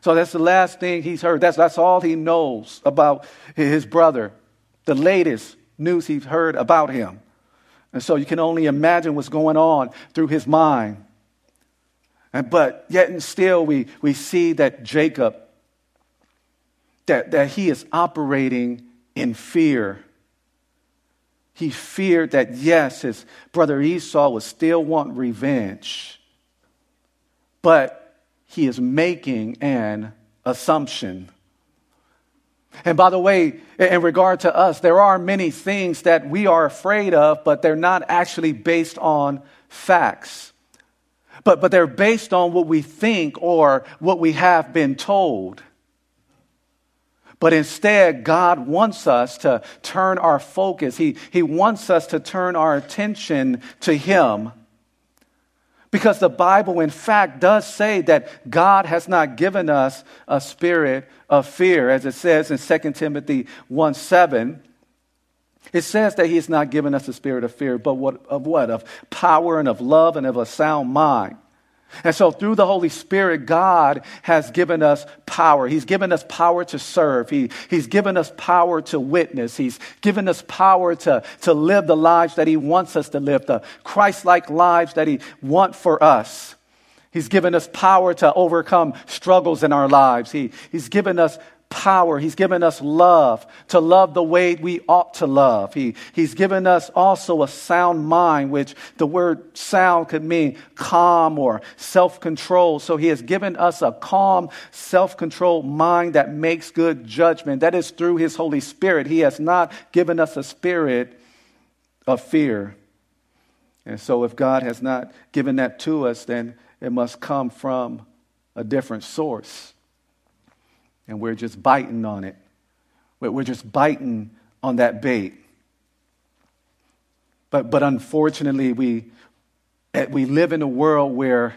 So 0.00 0.14
that's 0.14 0.32
the 0.32 0.38
last 0.38 0.80
thing 0.80 1.02
he's 1.02 1.20
heard. 1.20 1.40
That's, 1.40 1.56
that's 1.56 1.76
all 1.76 2.00
he 2.00 2.14
knows 2.14 2.80
about 2.86 3.26
his 3.54 3.84
brother, 3.84 4.32
the 4.86 4.94
latest 4.94 5.56
news 5.76 6.06
he's 6.06 6.24
heard 6.24 6.56
about 6.56 6.90
him. 6.90 7.20
And 7.92 8.02
so 8.02 8.16
you 8.16 8.24
can 8.24 8.38
only 8.38 8.66
imagine 8.66 9.14
what's 9.14 9.28
going 9.28 9.56
on 9.56 9.90
through 10.14 10.28
his 10.28 10.46
mind. 10.46 11.04
And, 12.32 12.48
but 12.48 12.86
yet 12.88 13.10
and 13.10 13.22
still, 13.22 13.66
we, 13.66 13.86
we 14.00 14.12
see 14.12 14.52
that 14.54 14.84
Jacob, 14.84 15.36
that, 17.06 17.32
that 17.32 17.48
he 17.48 17.68
is 17.68 17.84
operating 17.92 18.86
in 19.14 19.34
fear. 19.34 20.04
He 21.54 21.70
feared 21.70 22.30
that, 22.30 22.54
yes, 22.54 23.02
his 23.02 23.26
brother 23.52 23.80
Esau 23.82 24.30
would 24.30 24.44
still 24.44 24.84
want 24.84 25.16
revenge, 25.16 26.20
but 27.60 28.22
he 28.46 28.66
is 28.66 28.80
making 28.80 29.58
an 29.60 30.12
assumption. 30.44 31.28
And 32.84 32.96
by 32.96 33.10
the 33.10 33.18
way, 33.18 33.60
in 33.78 34.02
regard 34.02 34.40
to 34.40 34.54
us, 34.54 34.80
there 34.80 35.00
are 35.00 35.18
many 35.18 35.50
things 35.50 36.02
that 36.02 36.28
we 36.28 36.46
are 36.46 36.64
afraid 36.64 37.14
of, 37.14 37.44
but 37.44 37.62
they're 37.62 37.76
not 37.76 38.04
actually 38.08 38.52
based 38.52 38.98
on 38.98 39.42
facts. 39.68 40.52
But, 41.44 41.60
but 41.60 41.70
they're 41.70 41.86
based 41.86 42.32
on 42.32 42.52
what 42.52 42.66
we 42.66 42.82
think 42.82 43.40
or 43.40 43.84
what 43.98 44.18
we 44.18 44.32
have 44.32 44.72
been 44.72 44.94
told. 44.94 45.62
But 47.38 47.54
instead, 47.54 48.22
God 48.22 48.66
wants 48.66 49.06
us 49.06 49.38
to 49.38 49.62
turn 49.82 50.18
our 50.18 50.38
focus. 50.38 50.98
He, 50.98 51.16
he 51.30 51.42
wants 51.42 51.88
us 51.88 52.08
to 52.08 52.20
turn 52.20 52.54
our 52.54 52.76
attention 52.76 53.62
to 53.80 53.96
Him. 53.96 54.52
Because 55.90 56.20
the 56.20 56.28
Bible, 56.28 56.80
in 56.80 56.90
fact, 56.90 57.40
does 57.40 57.66
say 57.66 58.00
that 58.02 58.48
God 58.48 58.86
has 58.86 59.08
not 59.08 59.36
given 59.36 59.68
us 59.68 60.04
a 60.28 60.40
spirit 60.40 61.08
of 61.28 61.48
fear, 61.48 61.90
as 61.90 62.06
it 62.06 62.12
says 62.12 62.50
in 62.50 62.58
2 62.58 62.92
Timothy 62.92 63.46
1 63.68 63.94
7. 63.94 64.62
It 65.72 65.82
says 65.82 66.14
that 66.14 66.26
He 66.26 66.36
has 66.36 66.48
not 66.48 66.70
given 66.70 66.94
us 66.94 67.08
a 67.08 67.12
spirit 67.12 67.42
of 67.44 67.54
fear, 67.54 67.76
but 67.76 67.94
what, 67.94 68.24
of 68.26 68.46
what? 68.46 68.70
Of 68.70 68.84
power 69.10 69.58
and 69.58 69.68
of 69.68 69.80
love 69.80 70.16
and 70.16 70.26
of 70.26 70.36
a 70.36 70.46
sound 70.46 70.90
mind. 70.90 71.36
And 72.04 72.14
so, 72.14 72.30
through 72.30 72.54
the 72.54 72.66
Holy 72.66 72.88
Spirit, 72.88 73.46
God 73.46 74.02
has 74.22 74.50
given 74.50 74.82
us 74.82 75.04
power. 75.26 75.66
He's 75.66 75.84
given 75.84 76.12
us 76.12 76.24
power 76.28 76.64
to 76.66 76.78
serve. 76.78 77.30
He, 77.30 77.50
he's 77.68 77.86
given 77.86 78.16
us 78.16 78.32
power 78.36 78.80
to 78.82 79.00
witness. 79.00 79.56
He's 79.56 79.78
given 80.00 80.28
us 80.28 80.42
power 80.46 80.94
to, 80.94 81.22
to 81.42 81.52
live 81.52 81.86
the 81.86 81.96
lives 81.96 82.36
that 82.36 82.46
He 82.46 82.56
wants 82.56 82.96
us 82.96 83.08
to 83.10 83.20
live, 83.20 83.46
the 83.46 83.62
Christ 83.84 84.24
like 84.24 84.50
lives 84.50 84.94
that 84.94 85.08
He 85.08 85.20
wants 85.42 85.78
for 85.78 86.02
us. 86.02 86.54
He's 87.12 87.28
given 87.28 87.54
us 87.54 87.68
power 87.72 88.14
to 88.14 88.32
overcome 88.32 88.94
struggles 89.06 89.64
in 89.64 89.72
our 89.72 89.88
lives. 89.88 90.30
He, 90.30 90.52
he's 90.70 90.88
given 90.88 91.18
us 91.18 91.38
power. 91.70 92.18
He's 92.18 92.34
given 92.34 92.62
us 92.62 92.82
love 92.82 93.46
to 93.68 93.80
love 93.80 94.12
the 94.12 94.22
way 94.22 94.56
we 94.56 94.80
ought 94.88 95.14
to 95.14 95.26
love. 95.26 95.72
He, 95.72 95.94
he's 96.12 96.34
given 96.34 96.66
us 96.66 96.90
also 96.90 97.42
a 97.42 97.48
sound 97.48 98.06
mind, 98.06 98.50
which 98.50 98.74
the 98.98 99.06
word 99.06 99.56
sound 99.56 100.08
could 100.08 100.24
mean 100.24 100.58
calm 100.74 101.38
or 101.38 101.62
self 101.76 102.20
control. 102.20 102.80
So 102.80 102.96
he 102.98 103.06
has 103.06 103.22
given 103.22 103.56
us 103.56 103.80
a 103.80 103.92
calm, 103.92 104.50
self 104.72 105.16
controlled 105.16 105.64
mind 105.64 106.14
that 106.14 106.34
makes 106.34 106.70
good 106.70 107.06
judgment. 107.06 107.60
That 107.60 107.74
is 107.74 107.90
through 107.90 108.16
his 108.16 108.36
Holy 108.36 108.60
Spirit. 108.60 109.06
He 109.06 109.20
has 109.20 109.40
not 109.40 109.72
given 109.92 110.20
us 110.20 110.36
a 110.36 110.42
spirit 110.42 111.18
of 112.06 112.20
fear. 112.20 112.76
And 113.86 113.98
so 113.98 114.24
if 114.24 114.36
God 114.36 114.62
has 114.64 114.82
not 114.82 115.12
given 115.32 115.56
that 115.56 115.78
to 115.80 116.06
us, 116.08 116.24
then 116.24 116.56
it 116.80 116.92
must 116.92 117.20
come 117.20 117.48
from 117.48 118.06
a 118.56 118.64
different 118.64 119.04
source 119.04 119.72
and 121.10 121.20
we're 121.20 121.34
just 121.34 121.60
biting 121.60 122.04
on 122.04 122.24
it. 122.24 122.36
We're 123.18 123.42
just 123.42 123.70
biting 123.70 124.30
on 124.62 124.76
that 124.76 125.02
bait. 125.02 125.34
But, 127.50 127.70
but 127.70 127.82
unfortunately, 127.82 128.72
we, 128.72 129.06
eh, 129.92 130.06
we 130.08 130.24
live 130.24 130.52
in 130.52 130.62
a 130.62 130.68
world 130.68 131.14
where 131.14 131.54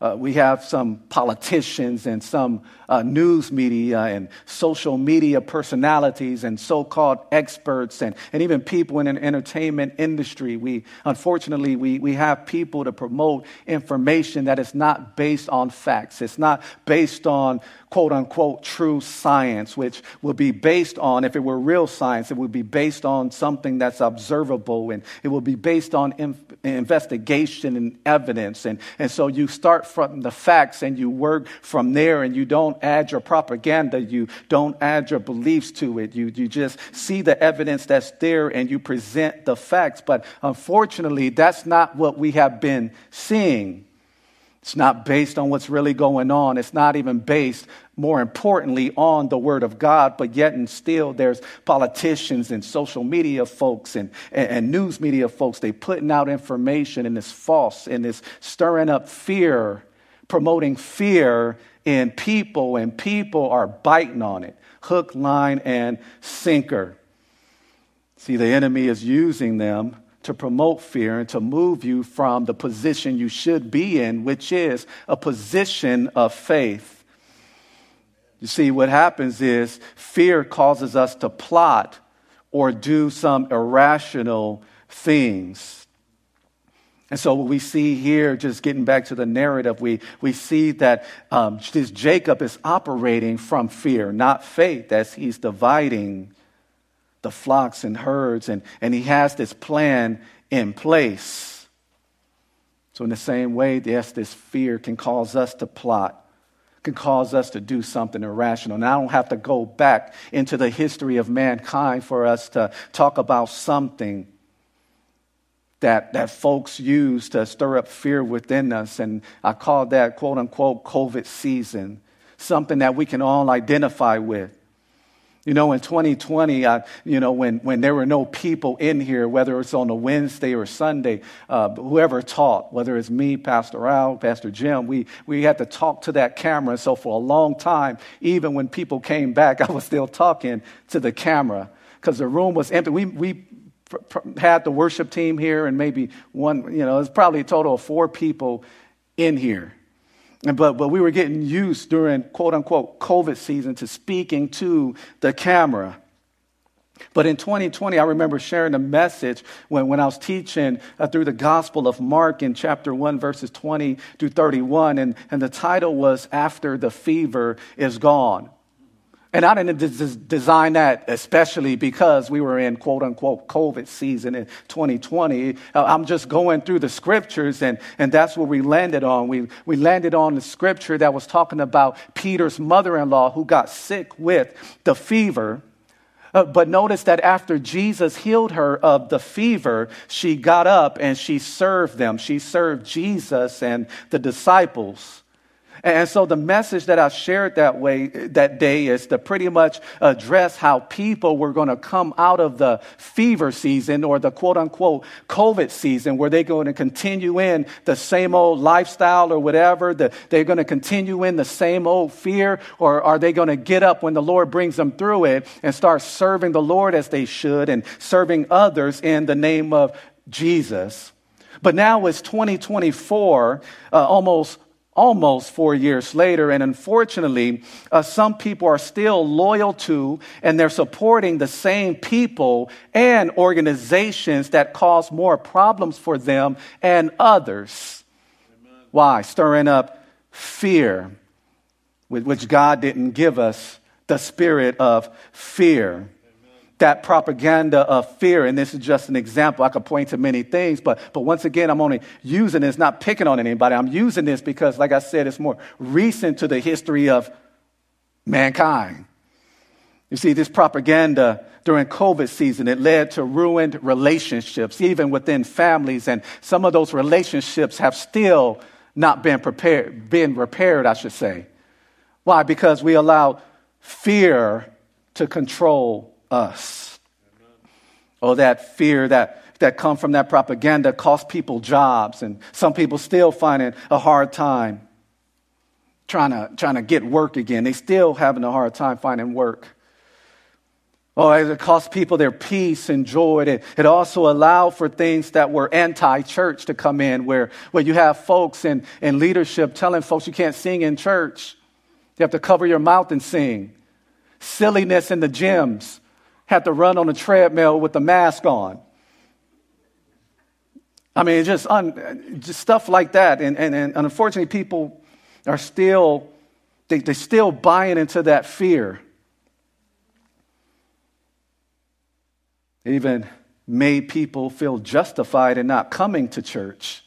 uh, 0.00 0.14
we 0.18 0.34
have 0.34 0.62
some 0.62 0.96
politicians 1.08 2.06
and 2.06 2.22
some 2.22 2.62
uh, 2.88 3.02
news 3.02 3.50
media 3.50 4.00
and 4.00 4.28
social 4.44 4.98
media 4.98 5.40
personalities 5.40 6.44
and 6.44 6.60
so 6.60 6.84
called 6.84 7.18
experts 7.32 8.02
and, 8.02 8.14
and 8.32 8.42
even 8.42 8.60
people 8.60 9.00
in 9.00 9.06
an 9.06 9.16
entertainment 9.16 9.94
industry. 9.98 10.56
We, 10.56 10.84
unfortunately, 11.04 11.76
we, 11.76 11.98
we 12.00 12.14
have 12.14 12.44
people 12.44 12.84
to 12.84 12.92
promote 12.92 13.46
information 13.66 14.44
that 14.44 14.58
is 14.58 14.74
not 14.74 15.16
based 15.16 15.48
on 15.48 15.70
facts. 15.70 16.20
It's 16.20 16.38
not 16.38 16.62
based 16.84 17.26
on 17.26 17.60
quote 17.94 18.10
unquote 18.10 18.64
true 18.64 19.00
science, 19.00 19.76
which 19.76 20.02
would 20.20 20.34
be 20.34 20.50
based 20.50 20.98
on, 20.98 21.22
if 21.22 21.36
it 21.36 21.38
were 21.38 21.56
real 21.56 21.86
science, 21.86 22.32
it 22.32 22.36
would 22.36 22.50
be 22.50 22.62
based 22.62 23.04
on 23.04 23.30
something 23.30 23.78
that's 23.78 24.00
observable 24.00 24.90
and 24.90 25.04
it 25.22 25.28
would 25.28 25.44
be 25.44 25.54
based 25.54 25.94
on 25.94 26.12
inf- 26.18 26.42
investigation 26.64 27.76
and 27.76 27.96
evidence. 28.04 28.66
And, 28.66 28.80
and 28.98 29.08
so 29.08 29.28
you 29.28 29.46
start 29.46 29.86
from 29.86 30.22
the 30.22 30.32
facts 30.32 30.82
and 30.82 30.98
you 30.98 31.08
work 31.08 31.46
from 31.62 31.92
there 31.92 32.24
and 32.24 32.34
you 32.34 32.44
don't 32.44 32.76
add 32.82 33.12
your 33.12 33.20
propaganda, 33.20 34.00
you 34.00 34.26
don't 34.48 34.76
add 34.80 35.12
your 35.12 35.20
beliefs 35.20 35.70
to 35.78 36.00
it. 36.00 36.16
You, 36.16 36.32
you 36.34 36.48
just 36.48 36.80
see 36.90 37.22
the 37.22 37.40
evidence 37.40 37.86
that's 37.86 38.10
there 38.18 38.48
and 38.48 38.68
you 38.68 38.80
present 38.80 39.44
the 39.44 39.54
facts. 39.54 40.02
But 40.04 40.24
unfortunately, 40.42 41.28
that's 41.28 41.64
not 41.64 41.94
what 41.94 42.18
we 42.18 42.32
have 42.32 42.60
been 42.60 42.90
seeing. 43.12 43.86
It's 44.64 44.76
not 44.76 45.04
based 45.04 45.38
on 45.38 45.50
what's 45.50 45.68
really 45.68 45.92
going 45.92 46.30
on. 46.30 46.56
It's 46.56 46.72
not 46.72 46.96
even 46.96 47.18
based, 47.18 47.66
more 47.98 48.22
importantly, 48.22 48.94
on 48.96 49.28
the 49.28 49.36
Word 49.36 49.62
of 49.62 49.78
God, 49.78 50.16
but 50.16 50.34
yet 50.34 50.54
and 50.54 50.70
still 50.70 51.12
there's 51.12 51.42
politicians 51.66 52.50
and 52.50 52.64
social 52.64 53.04
media 53.04 53.44
folks 53.44 53.94
and, 53.94 54.10
and, 54.32 54.48
and 54.48 54.70
news 54.70 55.02
media 55.02 55.28
folks. 55.28 55.58
They 55.58 55.70
putting 55.70 56.10
out 56.10 56.30
information 56.30 57.04
and 57.04 57.18
it's 57.18 57.30
false 57.30 57.86
and 57.86 58.06
it's 58.06 58.22
stirring 58.40 58.88
up 58.88 59.06
fear, 59.06 59.84
promoting 60.28 60.76
fear 60.76 61.58
in 61.84 62.10
people, 62.10 62.76
and 62.76 62.96
people 62.96 63.50
are 63.50 63.66
biting 63.66 64.22
on 64.22 64.44
it. 64.44 64.56
Hook, 64.80 65.14
line, 65.14 65.58
and 65.66 65.98
sinker. 66.22 66.96
See, 68.16 68.36
the 68.36 68.46
enemy 68.46 68.88
is 68.88 69.04
using 69.04 69.58
them 69.58 69.96
to 70.24 70.34
promote 70.34 70.80
fear 70.80 71.20
and 71.20 71.28
to 71.30 71.40
move 71.40 71.84
you 71.84 72.02
from 72.02 72.44
the 72.44 72.54
position 72.54 73.16
you 73.16 73.28
should 73.28 73.70
be 73.70 74.00
in, 74.00 74.24
which 74.24 74.52
is 74.52 74.86
a 75.08 75.16
position 75.16 76.08
of 76.08 76.34
faith. 76.34 77.04
You 78.40 78.46
see, 78.46 78.70
what 78.70 78.88
happens 78.88 79.40
is 79.40 79.80
fear 79.96 80.44
causes 80.44 80.96
us 80.96 81.14
to 81.16 81.30
plot 81.30 81.98
or 82.50 82.72
do 82.72 83.08
some 83.10 83.46
irrational 83.50 84.62
things. 84.88 85.86
And 87.10 87.20
so, 87.20 87.34
what 87.34 87.46
we 87.46 87.58
see 87.58 87.94
here, 87.94 88.36
just 88.36 88.62
getting 88.62 88.84
back 88.84 89.06
to 89.06 89.14
the 89.14 89.24
narrative, 89.24 89.80
we, 89.80 90.00
we 90.20 90.32
see 90.32 90.72
that 90.72 91.04
um, 91.30 91.60
this 91.72 91.90
Jacob 91.90 92.42
is 92.42 92.58
operating 92.64 93.38
from 93.38 93.68
fear, 93.68 94.12
not 94.12 94.44
faith, 94.44 94.90
as 94.90 95.14
he's 95.14 95.38
dividing 95.38 96.33
the 97.24 97.32
flocks 97.32 97.82
and 97.82 97.96
herds, 97.96 98.48
and, 98.48 98.62
and 98.80 98.94
he 98.94 99.02
has 99.02 99.34
this 99.34 99.52
plan 99.52 100.20
in 100.50 100.72
place. 100.72 101.66
So, 102.92 103.02
in 103.02 103.10
the 103.10 103.16
same 103.16 103.54
way, 103.54 103.82
yes, 103.84 104.12
this 104.12 104.32
fear 104.32 104.78
can 104.78 104.96
cause 104.96 105.34
us 105.34 105.52
to 105.54 105.66
plot, 105.66 106.24
can 106.84 106.94
cause 106.94 107.34
us 107.34 107.50
to 107.50 107.60
do 107.60 107.82
something 107.82 108.22
irrational. 108.22 108.76
And 108.76 108.84
I 108.84 108.94
don't 108.94 109.10
have 109.10 109.30
to 109.30 109.36
go 109.36 109.66
back 109.66 110.14
into 110.30 110.56
the 110.56 110.70
history 110.70 111.16
of 111.16 111.28
mankind 111.28 112.04
for 112.04 112.24
us 112.24 112.50
to 112.50 112.70
talk 112.92 113.18
about 113.18 113.48
something 113.48 114.28
that, 115.80 116.12
that 116.12 116.30
folks 116.30 116.78
use 116.78 117.30
to 117.30 117.44
stir 117.46 117.78
up 117.78 117.88
fear 117.88 118.22
within 118.22 118.72
us. 118.72 119.00
And 119.00 119.22
I 119.42 119.54
call 119.54 119.86
that 119.86 120.16
quote 120.16 120.38
unquote 120.38 120.84
COVID 120.84 121.26
season, 121.26 122.00
something 122.36 122.78
that 122.78 122.94
we 122.94 123.06
can 123.06 123.20
all 123.20 123.50
identify 123.50 124.18
with. 124.18 124.56
You 125.44 125.52
know, 125.52 125.72
in 125.72 125.80
2020, 125.80 126.66
I, 126.66 126.84
you 127.04 127.20
know, 127.20 127.32
when, 127.32 127.58
when 127.58 127.82
there 127.82 127.94
were 127.94 128.06
no 128.06 128.24
people 128.24 128.76
in 128.78 128.98
here, 128.98 129.28
whether 129.28 129.60
it's 129.60 129.74
on 129.74 129.90
a 129.90 129.94
Wednesday 129.94 130.54
or 130.54 130.64
Sunday, 130.64 131.20
uh, 131.50 131.68
whoever 131.68 132.22
taught, 132.22 132.72
whether 132.72 132.96
it's 132.96 133.10
me, 133.10 133.36
Pastor 133.36 133.86
Al, 133.86 134.16
Pastor 134.16 134.50
Jim, 134.50 134.86
we, 134.86 135.06
we 135.26 135.42
had 135.42 135.58
to 135.58 135.66
talk 135.66 136.02
to 136.02 136.12
that 136.12 136.36
camera. 136.36 136.78
So 136.78 136.96
for 136.96 137.14
a 137.14 137.22
long 137.22 137.58
time, 137.58 137.98
even 138.22 138.54
when 138.54 138.68
people 138.68 139.00
came 139.00 139.34
back, 139.34 139.60
I 139.68 139.70
was 139.70 139.84
still 139.84 140.08
talking 140.08 140.62
to 140.88 141.00
the 141.00 141.12
camera 141.12 141.70
because 142.00 142.16
the 142.16 142.28
room 142.28 142.54
was 142.54 142.70
empty. 142.70 142.90
We, 142.90 143.04
we 143.04 143.44
had 144.38 144.64
the 144.64 144.70
worship 144.70 145.10
team 145.10 145.36
here 145.36 145.66
and 145.66 145.76
maybe 145.76 146.08
one, 146.32 146.72
you 146.72 146.86
know, 146.86 147.00
it's 147.00 147.10
probably 147.10 147.40
a 147.40 147.44
total 147.44 147.74
of 147.74 147.82
four 147.82 148.08
people 148.08 148.64
in 149.18 149.36
here. 149.36 149.74
But, 150.44 150.74
but 150.74 150.88
we 150.88 151.00
were 151.00 151.10
getting 151.10 151.42
used 151.42 151.88
during 151.88 152.22
quote 152.22 152.54
unquote 152.54 152.98
COVID 152.98 153.36
season 153.36 153.74
to 153.76 153.86
speaking 153.86 154.50
to 154.50 154.94
the 155.20 155.32
camera. 155.32 155.98
But 157.12 157.26
in 157.26 157.36
2020, 157.36 157.98
I 157.98 158.04
remember 158.04 158.38
sharing 158.38 158.74
a 158.74 158.78
message 158.78 159.42
when, 159.68 159.88
when 159.88 160.00
I 160.00 160.04
was 160.04 160.18
teaching 160.18 160.80
uh, 160.98 161.06
through 161.06 161.24
the 161.24 161.32
Gospel 161.32 161.88
of 161.88 162.00
Mark 162.00 162.42
in 162.42 162.54
chapter 162.54 162.94
1, 162.94 163.18
verses 163.18 163.50
20 163.50 163.98
through 164.18 164.28
31. 164.30 164.98
And, 164.98 165.14
and 165.30 165.42
the 165.42 165.48
title 165.48 165.96
was 165.96 166.28
After 166.30 166.76
the 166.76 166.90
Fever 166.90 167.56
is 167.76 167.98
Gone. 167.98 168.50
And 169.34 169.44
I 169.44 169.52
didn't 169.56 169.78
des- 169.78 170.14
design 170.14 170.74
that 170.74 171.06
especially 171.08 171.74
because 171.74 172.30
we 172.30 172.40
were 172.40 172.56
in 172.56 172.76
quote 172.76 173.02
unquote 173.02 173.48
COVID 173.48 173.88
season 173.88 174.36
in 174.36 174.46
2020. 174.68 175.56
Uh, 175.74 175.84
I'm 175.84 176.04
just 176.04 176.28
going 176.28 176.60
through 176.60 176.78
the 176.78 176.88
scriptures, 176.88 177.60
and, 177.60 177.80
and 177.98 178.12
that's 178.12 178.36
what 178.36 178.46
we 178.46 178.62
landed 178.62 179.02
on. 179.02 179.26
We, 179.26 179.48
we 179.66 179.74
landed 179.74 180.14
on 180.14 180.36
the 180.36 180.40
scripture 180.40 180.96
that 180.98 181.12
was 181.12 181.26
talking 181.26 181.58
about 181.58 181.98
Peter's 182.14 182.60
mother 182.60 182.96
in 182.96 183.10
law 183.10 183.32
who 183.32 183.44
got 183.44 183.68
sick 183.68 184.16
with 184.20 184.54
the 184.84 184.94
fever. 184.94 185.62
Uh, 186.32 186.44
but 186.44 186.68
notice 186.68 187.02
that 187.02 187.18
after 187.20 187.58
Jesus 187.58 188.18
healed 188.18 188.52
her 188.52 188.76
of 188.76 189.08
the 189.08 189.18
fever, 189.18 189.88
she 190.06 190.36
got 190.36 190.68
up 190.68 190.96
and 191.00 191.18
she 191.18 191.40
served 191.40 191.98
them. 191.98 192.18
She 192.18 192.38
served 192.38 192.86
Jesus 192.86 193.64
and 193.64 193.88
the 194.10 194.20
disciples. 194.20 195.23
And 195.84 196.08
so 196.08 196.24
the 196.24 196.34
message 196.34 196.86
that 196.86 196.98
I 196.98 197.10
shared 197.10 197.56
that 197.56 197.78
way 197.78 198.06
that 198.06 198.58
day 198.58 198.86
is 198.86 199.06
to 199.08 199.18
pretty 199.18 199.50
much 199.50 199.80
address 200.00 200.56
how 200.56 200.80
people 200.80 201.36
were 201.36 201.52
going 201.52 201.68
to 201.68 201.76
come 201.76 202.14
out 202.16 202.40
of 202.40 202.56
the 202.56 202.80
fever 202.96 203.52
season 203.52 204.02
or 204.02 204.18
the 204.18 204.30
quote 204.30 204.56
unquote 204.56 205.04
COVID 205.28 205.70
season 205.70 206.16
where 206.16 206.30
they're 206.30 206.42
going 206.42 206.68
to 206.68 206.72
continue 206.72 207.38
in 207.38 207.66
the 207.84 207.96
same 207.96 208.34
old 208.34 208.60
lifestyle 208.60 209.30
or 209.30 209.38
whatever. 209.38 209.92
The, 209.92 210.10
they're 210.30 210.44
going 210.44 210.56
to 210.56 210.64
continue 210.64 211.22
in 211.22 211.36
the 211.36 211.44
same 211.44 211.86
old 211.86 212.14
fear 212.14 212.60
or 212.78 213.02
are 213.02 213.18
they 213.18 213.34
going 213.34 213.48
to 213.48 213.56
get 213.56 213.82
up 213.82 214.02
when 214.02 214.14
the 214.14 214.22
Lord 214.22 214.50
brings 214.50 214.76
them 214.76 214.90
through 214.90 215.26
it 215.26 215.46
and 215.62 215.74
start 215.74 216.00
serving 216.00 216.52
the 216.52 216.62
Lord 216.62 216.94
as 216.94 217.08
they 217.08 217.26
should 217.26 217.68
and 217.68 217.84
serving 217.98 218.46
others 218.50 219.02
in 219.02 219.26
the 219.26 219.34
name 219.34 219.74
of 219.74 219.94
Jesus? 220.30 221.12
But 221.60 221.74
now 221.74 222.06
it's 222.06 222.20
2024, 222.20 223.62
uh, 223.92 223.96
almost 223.96 224.58
almost 224.94 225.50
four 225.50 225.74
years 225.74 226.14
later. 226.14 226.50
And 226.50 226.62
unfortunately, 226.62 227.62
uh, 227.90 228.02
some 228.02 228.36
people 228.36 228.68
are 228.68 228.78
still 228.78 229.26
loyal 229.26 229.72
to 229.72 230.20
and 230.42 230.58
they're 230.58 230.70
supporting 230.70 231.38
the 231.38 231.48
same 231.48 231.94
people 231.94 232.70
and 232.92 233.30
organizations 233.32 234.50
that 234.50 234.72
cause 234.72 235.10
more 235.10 235.36
problems 235.36 235.98
for 235.98 236.18
them 236.18 236.56
and 236.82 237.10
others. 237.18 238.04
Amen. 238.62 238.80
Why? 238.90 239.22
Stirring 239.22 239.68
up 239.68 240.04
fear, 240.30 241.10
with 242.08 242.24
which 242.24 242.48
God 242.48 242.80
didn't 242.80 243.12
give 243.12 243.38
us 243.38 243.78
the 244.06 244.18
spirit 244.18 244.76
of 244.78 245.08
fear 245.32 246.08
that 246.78 247.02
propaganda 247.02 247.80
of 247.80 248.18
fear. 248.18 248.44
And 248.44 248.58
this 248.58 248.74
is 248.74 248.80
just 248.80 249.08
an 249.08 249.16
example. 249.16 249.64
I 249.64 249.68
could 249.68 249.84
point 249.84 250.10
to 250.10 250.16
many 250.16 250.42
things, 250.42 250.80
but, 250.80 250.98
but 251.12 251.20
once 251.20 251.44
again, 251.44 251.70
I'm 251.70 251.80
only 251.80 252.00
using 252.22 252.62
this, 252.62 252.78
not 252.78 253.00
picking 253.00 253.26
on 253.26 253.38
anybody. 253.38 253.74
I'm 253.74 253.88
using 253.88 254.24
this 254.24 254.40
because, 254.40 254.78
like 254.78 254.92
I 254.92 254.98
said, 254.98 255.26
it's 255.26 255.38
more 255.38 255.56
recent 255.78 256.38
to 256.38 256.48
the 256.48 256.58
history 256.58 257.08
of 257.08 257.30
mankind. 258.26 259.04
You 260.10 260.16
see, 260.16 260.32
this 260.32 260.48
propaganda 260.48 261.44
during 261.64 261.86
COVID 261.86 262.28
season, 262.28 262.68
it 262.68 262.78
led 262.78 263.12
to 263.12 263.24
ruined 263.24 263.82
relationships, 263.82 264.80
even 264.80 265.10
within 265.10 265.44
families, 265.44 266.08
and 266.08 266.22
some 266.40 266.64
of 266.64 266.72
those 266.72 266.92
relationships 266.92 267.78
have 267.78 267.96
still 267.96 268.60
not 268.94 269.22
been 269.22 269.40
prepared, 269.40 270.10
been 270.10 270.34
repaired, 270.34 270.86
I 270.86 270.92
should 270.92 271.12
say. 271.12 271.46
Why? 272.24 272.42
Because 272.42 272.82
we 272.82 272.94
allow 272.94 273.40
fear 273.80 274.72
to 275.14 275.26
control 275.26 276.13
us. 276.34 276.98
Oh, 278.20 278.34
that 278.34 278.76
fear 278.76 279.06
that, 279.08 279.44
that 279.58 279.76
come 279.76 279.96
from 279.96 280.12
that 280.12 280.28
propaganda 280.28 280.92
cost 280.92 281.28
people 281.28 281.60
jobs, 281.60 282.22
and 282.22 282.40
some 282.52 282.72
people 282.72 282.98
still 282.98 283.30
find 283.30 283.62
it 283.62 283.74
a 283.90 283.98
hard 283.98 284.32
time 284.32 284.88
trying 286.08 286.30
to, 286.30 286.50
trying 286.56 286.74
to 286.74 286.82
get 286.82 287.04
work 287.04 287.36
again. 287.36 287.64
They 287.64 287.72
still 287.72 288.14
having 288.14 288.44
a 288.44 288.50
hard 288.50 288.74
time 288.74 288.98
finding 288.98 289.34
work. 289.34 289.68
Oh, 291.16 291.30
it 291.30 291.58
cost 291.60 291.92
people 291.92 292.16
their 292.16 292.32
peace 292.32 292.88
and 292.88 293.06
joy. 293.06 293.44
It, 293.46 293.62
it 293.76 293.86
also 293.86 294.28
allowed 294.28 294.70
for 294.70 294.88
things 294.88 295.30
that 295.32 295.52
were 295.52 295.72
anti 295.72 296.22
church 296.22 296.64
to 296.66 296.74
come 296.74 297.00
in, 297.00 297.24
where, 297.24 297.50
where 297.70 297.84
you 297.84 297.94
have 297.94 298.24
folks 298.24 298.64
in, 298.64 298.84
in 299.00 299.20
leadership 299.20 299.74
telling 299.74 300.02
folks 300.02 300.26
you 300.26 300.32
can't 300.32 300.56
sing 300.56 300.82
in 300.82 300.96
church. 300.96 301.56
You 302.18 302.24
have 302.24 302.32
to 302.32 302.40
cover 302.40 302.66
your 302.66 302.80
mouth 302.80 303.12
and 303.12 303.22
sing. 303.22 303.74
Silliness 304.40 305.10
in 305.10 305.20
the 305.20 305.28
gyms 305.28 306.00
had 306.46 306.64
to 306.66 306.72
run 306.72 306.98
on 306.98 307.08
a 307.08 307.14
treadmill 307.14 307.80
with 307.80 307.96
a 307.96 308.00
mask 308.00 308.44
on. 308.44 308.80
I 311.16 311.22
mean, 311.22 311.44
just, 311.44 311.66
un, 311.68 312.40
just 312.40 312.60
stuff 312.60 312.88
like 312.88 313.12
that. 313.12 313.40
And, 313.40 313.56
and, 313.56 313.74
and 313.74 313.96
unfortunately, 313.96 314.46
people 314.46 315.00
are 315.46 315.58
still, 315.58 316.28
they, 316.88 316.98
they're 316.98 317.14
still 317.14 317.52
buying 317.52 317.98
into 317.98 318.22
that 318.24 318.46
fear. 318.46 319.00
It 322.84 322.92
even 322.92 323.26
made 323.66 324.08
people 324.08 324.50
feel 324.50 324.78
justified 324.78 325.56
in 325.56 325.66
not 325.66 325.90
coming 325.90 326.28
to 326.30 326.42
church. 326.42 327.02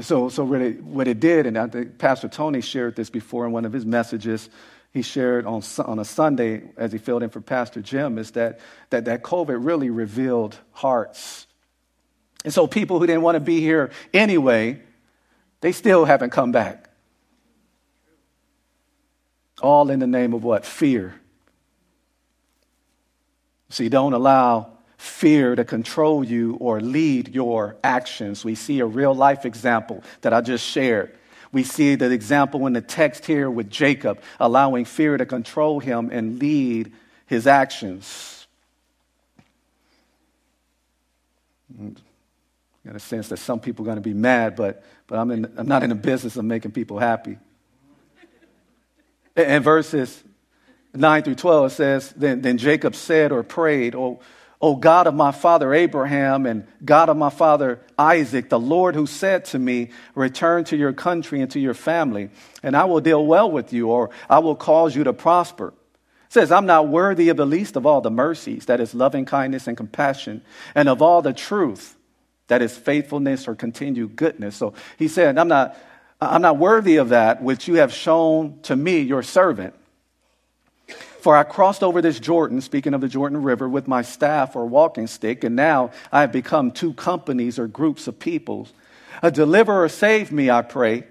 So, 0.00 0.30
so 0.30 0.52
it, 0.54 0.82
what 0.82 1.06
it 1.06 1.20
did, 1.20 1.46
and 1.46 1.58
I 1.58 1.66
think 1.66 1.98
Pastor 1.98 2.26
Tony 2.26 2.62
shared 2.62 2.96
this 2.96 3.10
before 3.10 3.44
in 3.44 3.52
one 3.52 3.66
of 3.66 3.72
his 3.72 3.84
messages, 3.84 4.48
he 4.94 5.02
shared 5.02 5.44
on, 5.44 5.60
on 5.84 5.98
a 5.98 6.04
Sunday 6.04 6.62
as 6.76 6.92
he 6.92 6.98
filled 6.98 7.24
in 7.24 7.28
for 7.28 7.40
Pastor 7.40 7.82
Jim 7.82 8.16
is 8.16 8.30
that, 8.30 8.60
that, 8.90 9.06
that 9.06 9.24
COVID 9.24 9.58
really 9.66 9.90
revealed 9.90 10.56
hearts. 10.70 11.48
And 12.44 12.54
so 12.54 12.68
people 12.68 13.00
who 13.00 13.06
didn't 13.06 13.22
want 13.22 13.34
to 13.34 13.40
be 13.40 13.60
here 13.60 13.90
anyway, 14.14 14.80
they 15.60 15.72
still 15.72 16.04
haven't 16.04 16.30
come 16.30 16.52
back. 16.52 16.88
All 19.60 19.90
in 19.90 19.98
the 19.98 20.06
name 20.06 20.32
of 20.32 20.44
what? 20.44 20.64
Fear. 20.64 21.20
See, 23.70 23.88
don't 23.88 24.12
allow 24.12 24.78
fear 24.96 25.56
to 25.56 25.64
control 25.64 26.22
you 26.22 26.54
or 26.60 26.80
lead 26.80 27.34
your 27.34 27.76
actions. 27.82 28.44
We 28.44 28.54
see 28.54 28.78
a 28.78 28.86
real 28.86 29.14
life 29.14 29.44
example 29.44 30.04
that 30.20 30.32
I 30.32 30.40
just 30.40 30.64
shared 30.64 31.18
we 31.54 31.62
see 31.62 31.94
the 31.94 32.10
example 32.10 32.66
in 32.66 32.72
the 32.72 32.80
text 32.80 33.24
here 33.24 33.48
with 33.48 33.70
Jacob, 33.70 34.20
allowing 34.40 34.84
fear 34.84 35.16
to 35.16 35.24
control 35.24 35.78
him 35.78 36.10
and 36.12 36.38
lead 36.40 36.92
his 37.26 37.46
actions. 37.46 38.46
I 41.80 41.92
got 42.84 42.96
a 42.96 43.00
sense 43.00 43.28
that 43.28 43.38
some 43.38 43.60
people 43.60 43.84
are 43.84 43.86
going 43.86 43.96
to 43.96 44.02
be 44.02 44.14
mad, 44.14 44.56
but, 44.56 44.84
but 45.06 45.18
I'm, 45.18 45.30
in, 45.30 45.52
I'm 45.56 45.68
not 45.68 45.82
in 45.82 45.88
the 45.88 45.94
business 45.94 46.36
of 46.36 46.44
making 46.44 46.72
people 46.72 46.98
happy. 46.98 47.38
And 49.36 49.64
verses 49.64 50.22
9 50.92 51.22
through 51.22 51.36
12, 51.36 51.72
says, 51.72 52.12
Then, 52.16 52.42
then 52.42 52.58
Jacob 52.58 52.94
said 52.94 53.32
or 53.32 53.42
prayed, 53.42 53.94
Oh, 53.94 54.20
O 54.64 54.76
God 54.76 55.06
of 55.06 55.12
my 55.12 55.30
father 55.30 55.74
Abraham 55.74 56.46
and 56.46 56.66
God 56.82 57.10
of 57.10 57.18
my 57.18 57.28
father 57.28 57.80
Isaac, 57.98 58.48
the 58.48 58.58
Lord 58.58 58.94
who 58.94 59.04
said 59.04 59.44
to 59.46 59.58
me, 59.58 59.90
Return 60.14 60.64
to 60.64 60.76
your 60.76 60.94
country 60.94 61.42
and 61.42 61.50
to 61.50 61.60
your 61.60 61.74
family, 61.74 62.30
and 62.62 62.74
I 62.74 62.86
will 62.86 63.02
deal 63.02 63.26
well 63.26 63.50
with 63.50 63.74
you, 63.74 63.90
or 63.90 64.08
I 64.26 64.38
will 64.38 64.56
cause 64.56 64.96
you 64.96 65.04
to 65.04 65.12
prosper. 65.12 65.74
Says, 66.30 66.50
I'm 66.50 66.64
not 66.64 66.88
worthy 66.88 67.28
of 67.28 67.36
the 67.36 67.44
least 67.44 67.76
of 67.76 67.84
all 67.84 68.00
the 68.00 68.10
mercies, 68.10 68.64
that 68.64 68.80
is 68.80 68.94
loving 68.94 69.26
kindness 69.26 69.66
and 69.66 69.76
compassion, 69.76 70.40
and 70.74 70.88
of 70.88 71.02
all 71.02 71.20
the 71.20 71.34
truth, 71.34 71.94
that 72.46 72.62
is 72.62 72.74
faithfulness 72.74 73.46
or 73.46 73.54
continued 73.54 74.16
goodness. 74.16 74.56
So 74.56 74.72
he 74.98 75.08
said, 75.08 75.36
I'm 75.36 75.48
not, 75.48 75.76
I'm 76.22 76.40
not 76.40 76.56
worthy 76.56 76.96
of 76.96 77.10
that 77.10 77.42
which 77.42 77.68
you 77.68 77.74
have 77.74 77.92
shown 77.92 78.60
to 78.62 78.74
me, 78.74 79.00
your 79.00 79.22
servant. 79.22 79.74
For 81.24 81.34
I 81.34 81.42
crossed 81.42 81.82
over 81.82 82.02
this 82.02 82.20
Jordan, 82.20 82.60
speaking 82.60 82.92
of 82.92 83.00
the 83.00 83.08
Jordan 83.08 83.42
River, 83.42 83.66
with 83.66 83.88
my 83.88 84.02
staff 84.02 84.54
or 84.54 84.66
walking 84.66 85.06
stick, 85.06 85.42
and 85.42 85.56
now 85.56 85.90
I 86.12 86.20
have 86.20 86.32
become 86.32 86.70
two 86.70 86.92
companies 86.92 87.58
or 87.58 87.66
groups 87.66 88.06
of 88.06 88.18
peoples. 88.18 88.74
A 89.22 89.30
deliverer 89.30 89.88
save 89.88 90.30
me, 90.30 90.50
I 90.50 90.60
pray, 90.60 91.04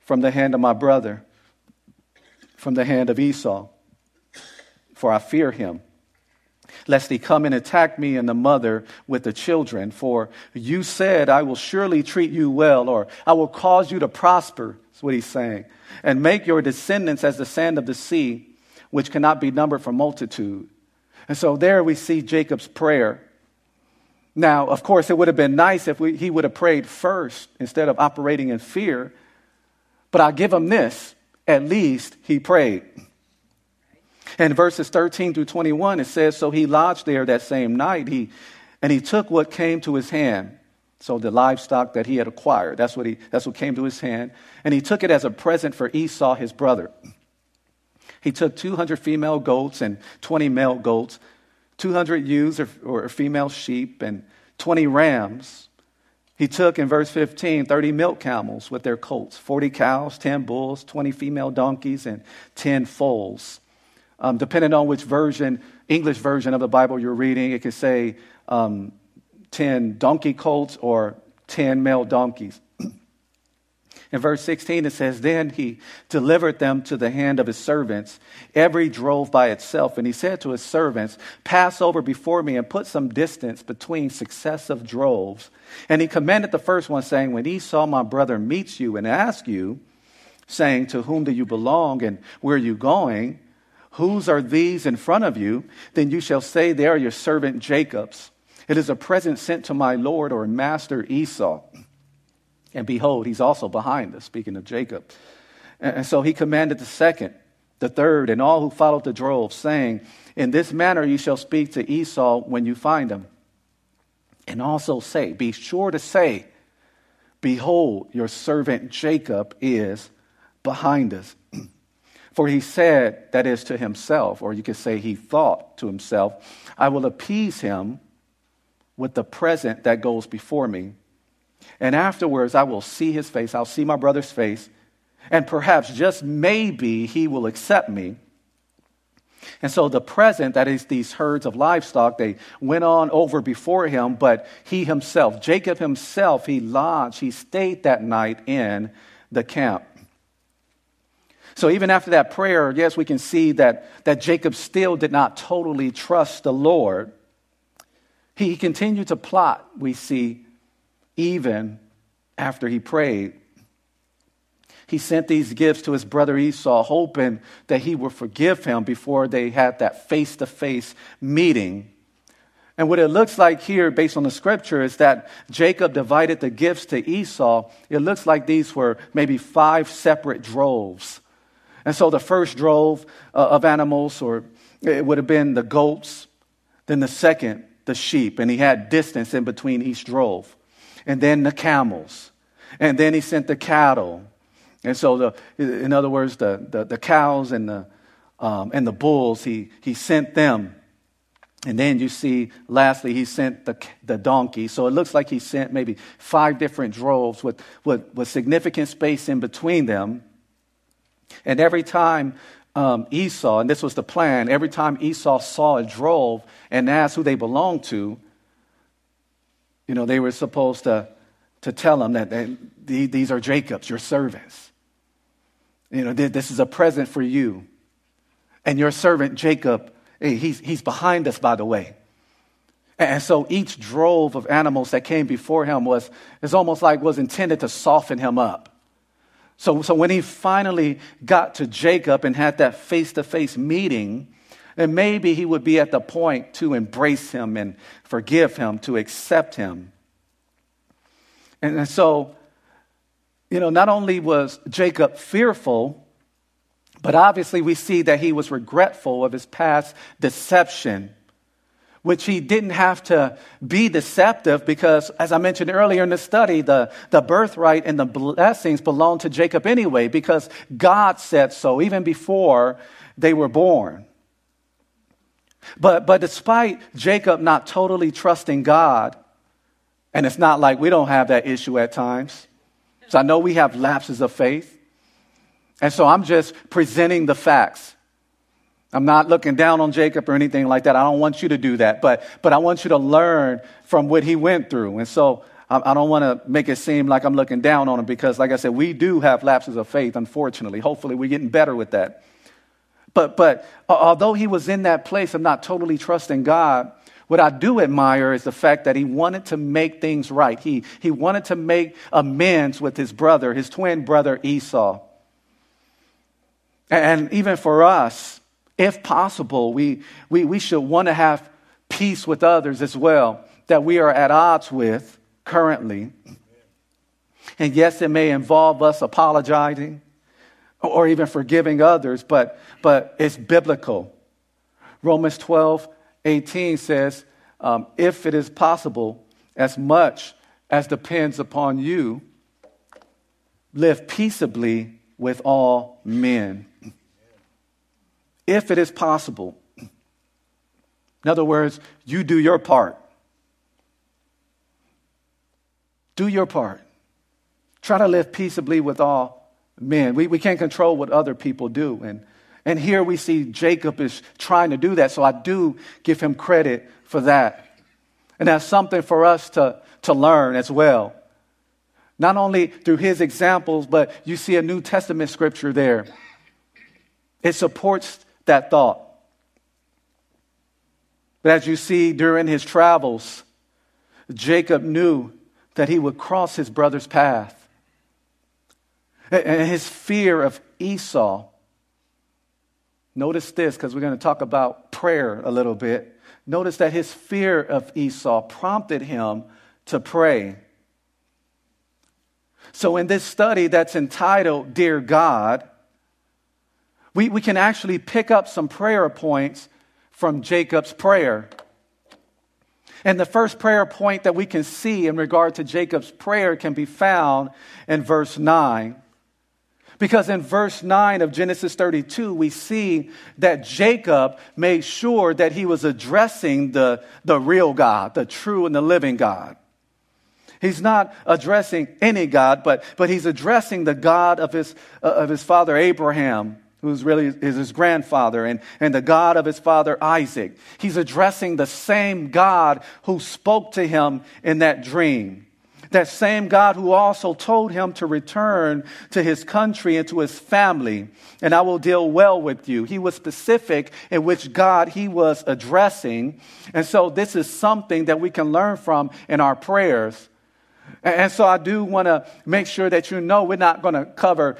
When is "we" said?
21.82-21.96, 25.98-26.16, 152.96-153.04, 159.78-159.92, 257.62-257.74, 280.78-280.90, 283.38-283.54, 298.72-298.92, 319.72-320.02, 320.28-320.44, 320.44-320.58, 323.84-323.98, 360.14-360.26, 360.26-360.38, 363.02-363.16, 407.14-407.28, 407.28-407.40, 414.34-414.46, 422.34-422.50, 458.20-458.30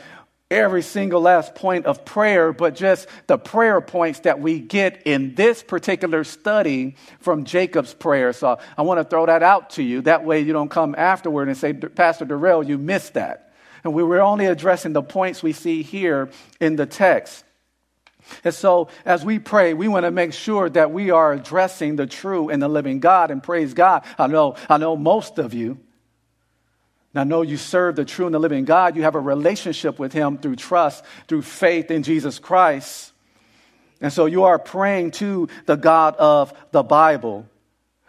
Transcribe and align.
every 0.53 0.83
single 0.83 1.21
last 1.21 1.55
point 1.55 1.87
of 1.87 2.05
prayer, 2.05 2.53
but 2.53 2.75
just 2.75 3.09
the 3.27 3.39
prayer 3.39 3.81
points 3.81 4.21
that 4.21 4.41
we 4.41 4.61
get 4.61 5.03
in 5.05 5.35
this 5.35 5.63
particular 5.63 6.25
study 6.25 6.97
from 7.21 7.45
Jacob's 7.45 7.95
prayer. 7.95 8.33
So 8.33 8.59
I 8.77 8.83
want 8.83 9.01
to 9.01 9.05
throw 9.05 9.27
that 9.27 9.43
out 9.43 9.71
to 9.71 9.83
you. 9.83 10.03
That 10.03 10.25
way 10.25 10.41
you 10.41 10.53
don't 10.53 10.71
come 10.71 10.95
afterward 10.97 11.49
and 11.49 11.57
say, 11.57 11.73
Pastor 11.73 12.25
Darrell, 12.25 12.63
you 12.63 12.79
missed 12.79 13.15
that. 13.15 13.53
And 13.85 13.95
we 13.95 14.03
were 14.03 14.21
only 14.21 14.47
addressing 14.47 14.93
the 14.93 15.03
points 15.03 15.43
we 15.43 15.53
see 15.53 15.83
here 15.83 16.31
in 16.61 16.77
the 16.77 16.87
text. 16.87 17.45
And 18.45 18.55
so, 18.55 18.89
as 19.05 19.25
we 19.25 19.41
pray, 19.41 19.75
we 19.75 19.89
want 19.89 20.05
to 20.05 20.13
make 20.13 20.33
sure 20.33 20.71
that 20.71 20.93
we 20.93 21.11
are 21.11 21.33
addressing 21.33 21.97
the 21.97 22.07
true 22.07 22.51
and 22.51 22.63
the 22.63 22.69
living 22.69 23.01
God. 23.01 23.31
And 23.33 23.43
praise 23.43 23.75
God. 23.75 24.05
I 24.17 24.29
know, 24.29 24.55
I 24.69 24.79
know 24.79 24.97
most 24.97 25.39
of 25.39 25.55
you 25.55 25.81
now, 27.15 27.25
know 27.25 27.43
you 27.43 27.59
serve 27.59 27.97
the 27.97 28.07
true 28.07 28.25
and 28.25 28.35
the 28.35 28.39
living 28.39 28.65
God. 28.65 28.97
You 28.97 29.03
have 29.03 29.15
a 29.15 29.21
relationship 29.21 29.99
with 29.99 30.15
Him 30.15 30.39
through 30.39 30.57
trust, 30.57 31.05
through 31.29 31.43
faith 31.43 31.91
in 31.91 32.03
Jesus 32.03 32.39
Christ. 32.39 33.13
And 34.01 34.13
so 34.13 34.25
you 34.27 34.45
are 34.45 34.59
praying 34.59 35.11
to 35.13 35.49
the 35.67 35.77
God 35.77 36.17
of 36.17 36.55
the 36.71 36.83
Bible. 36.83 37.47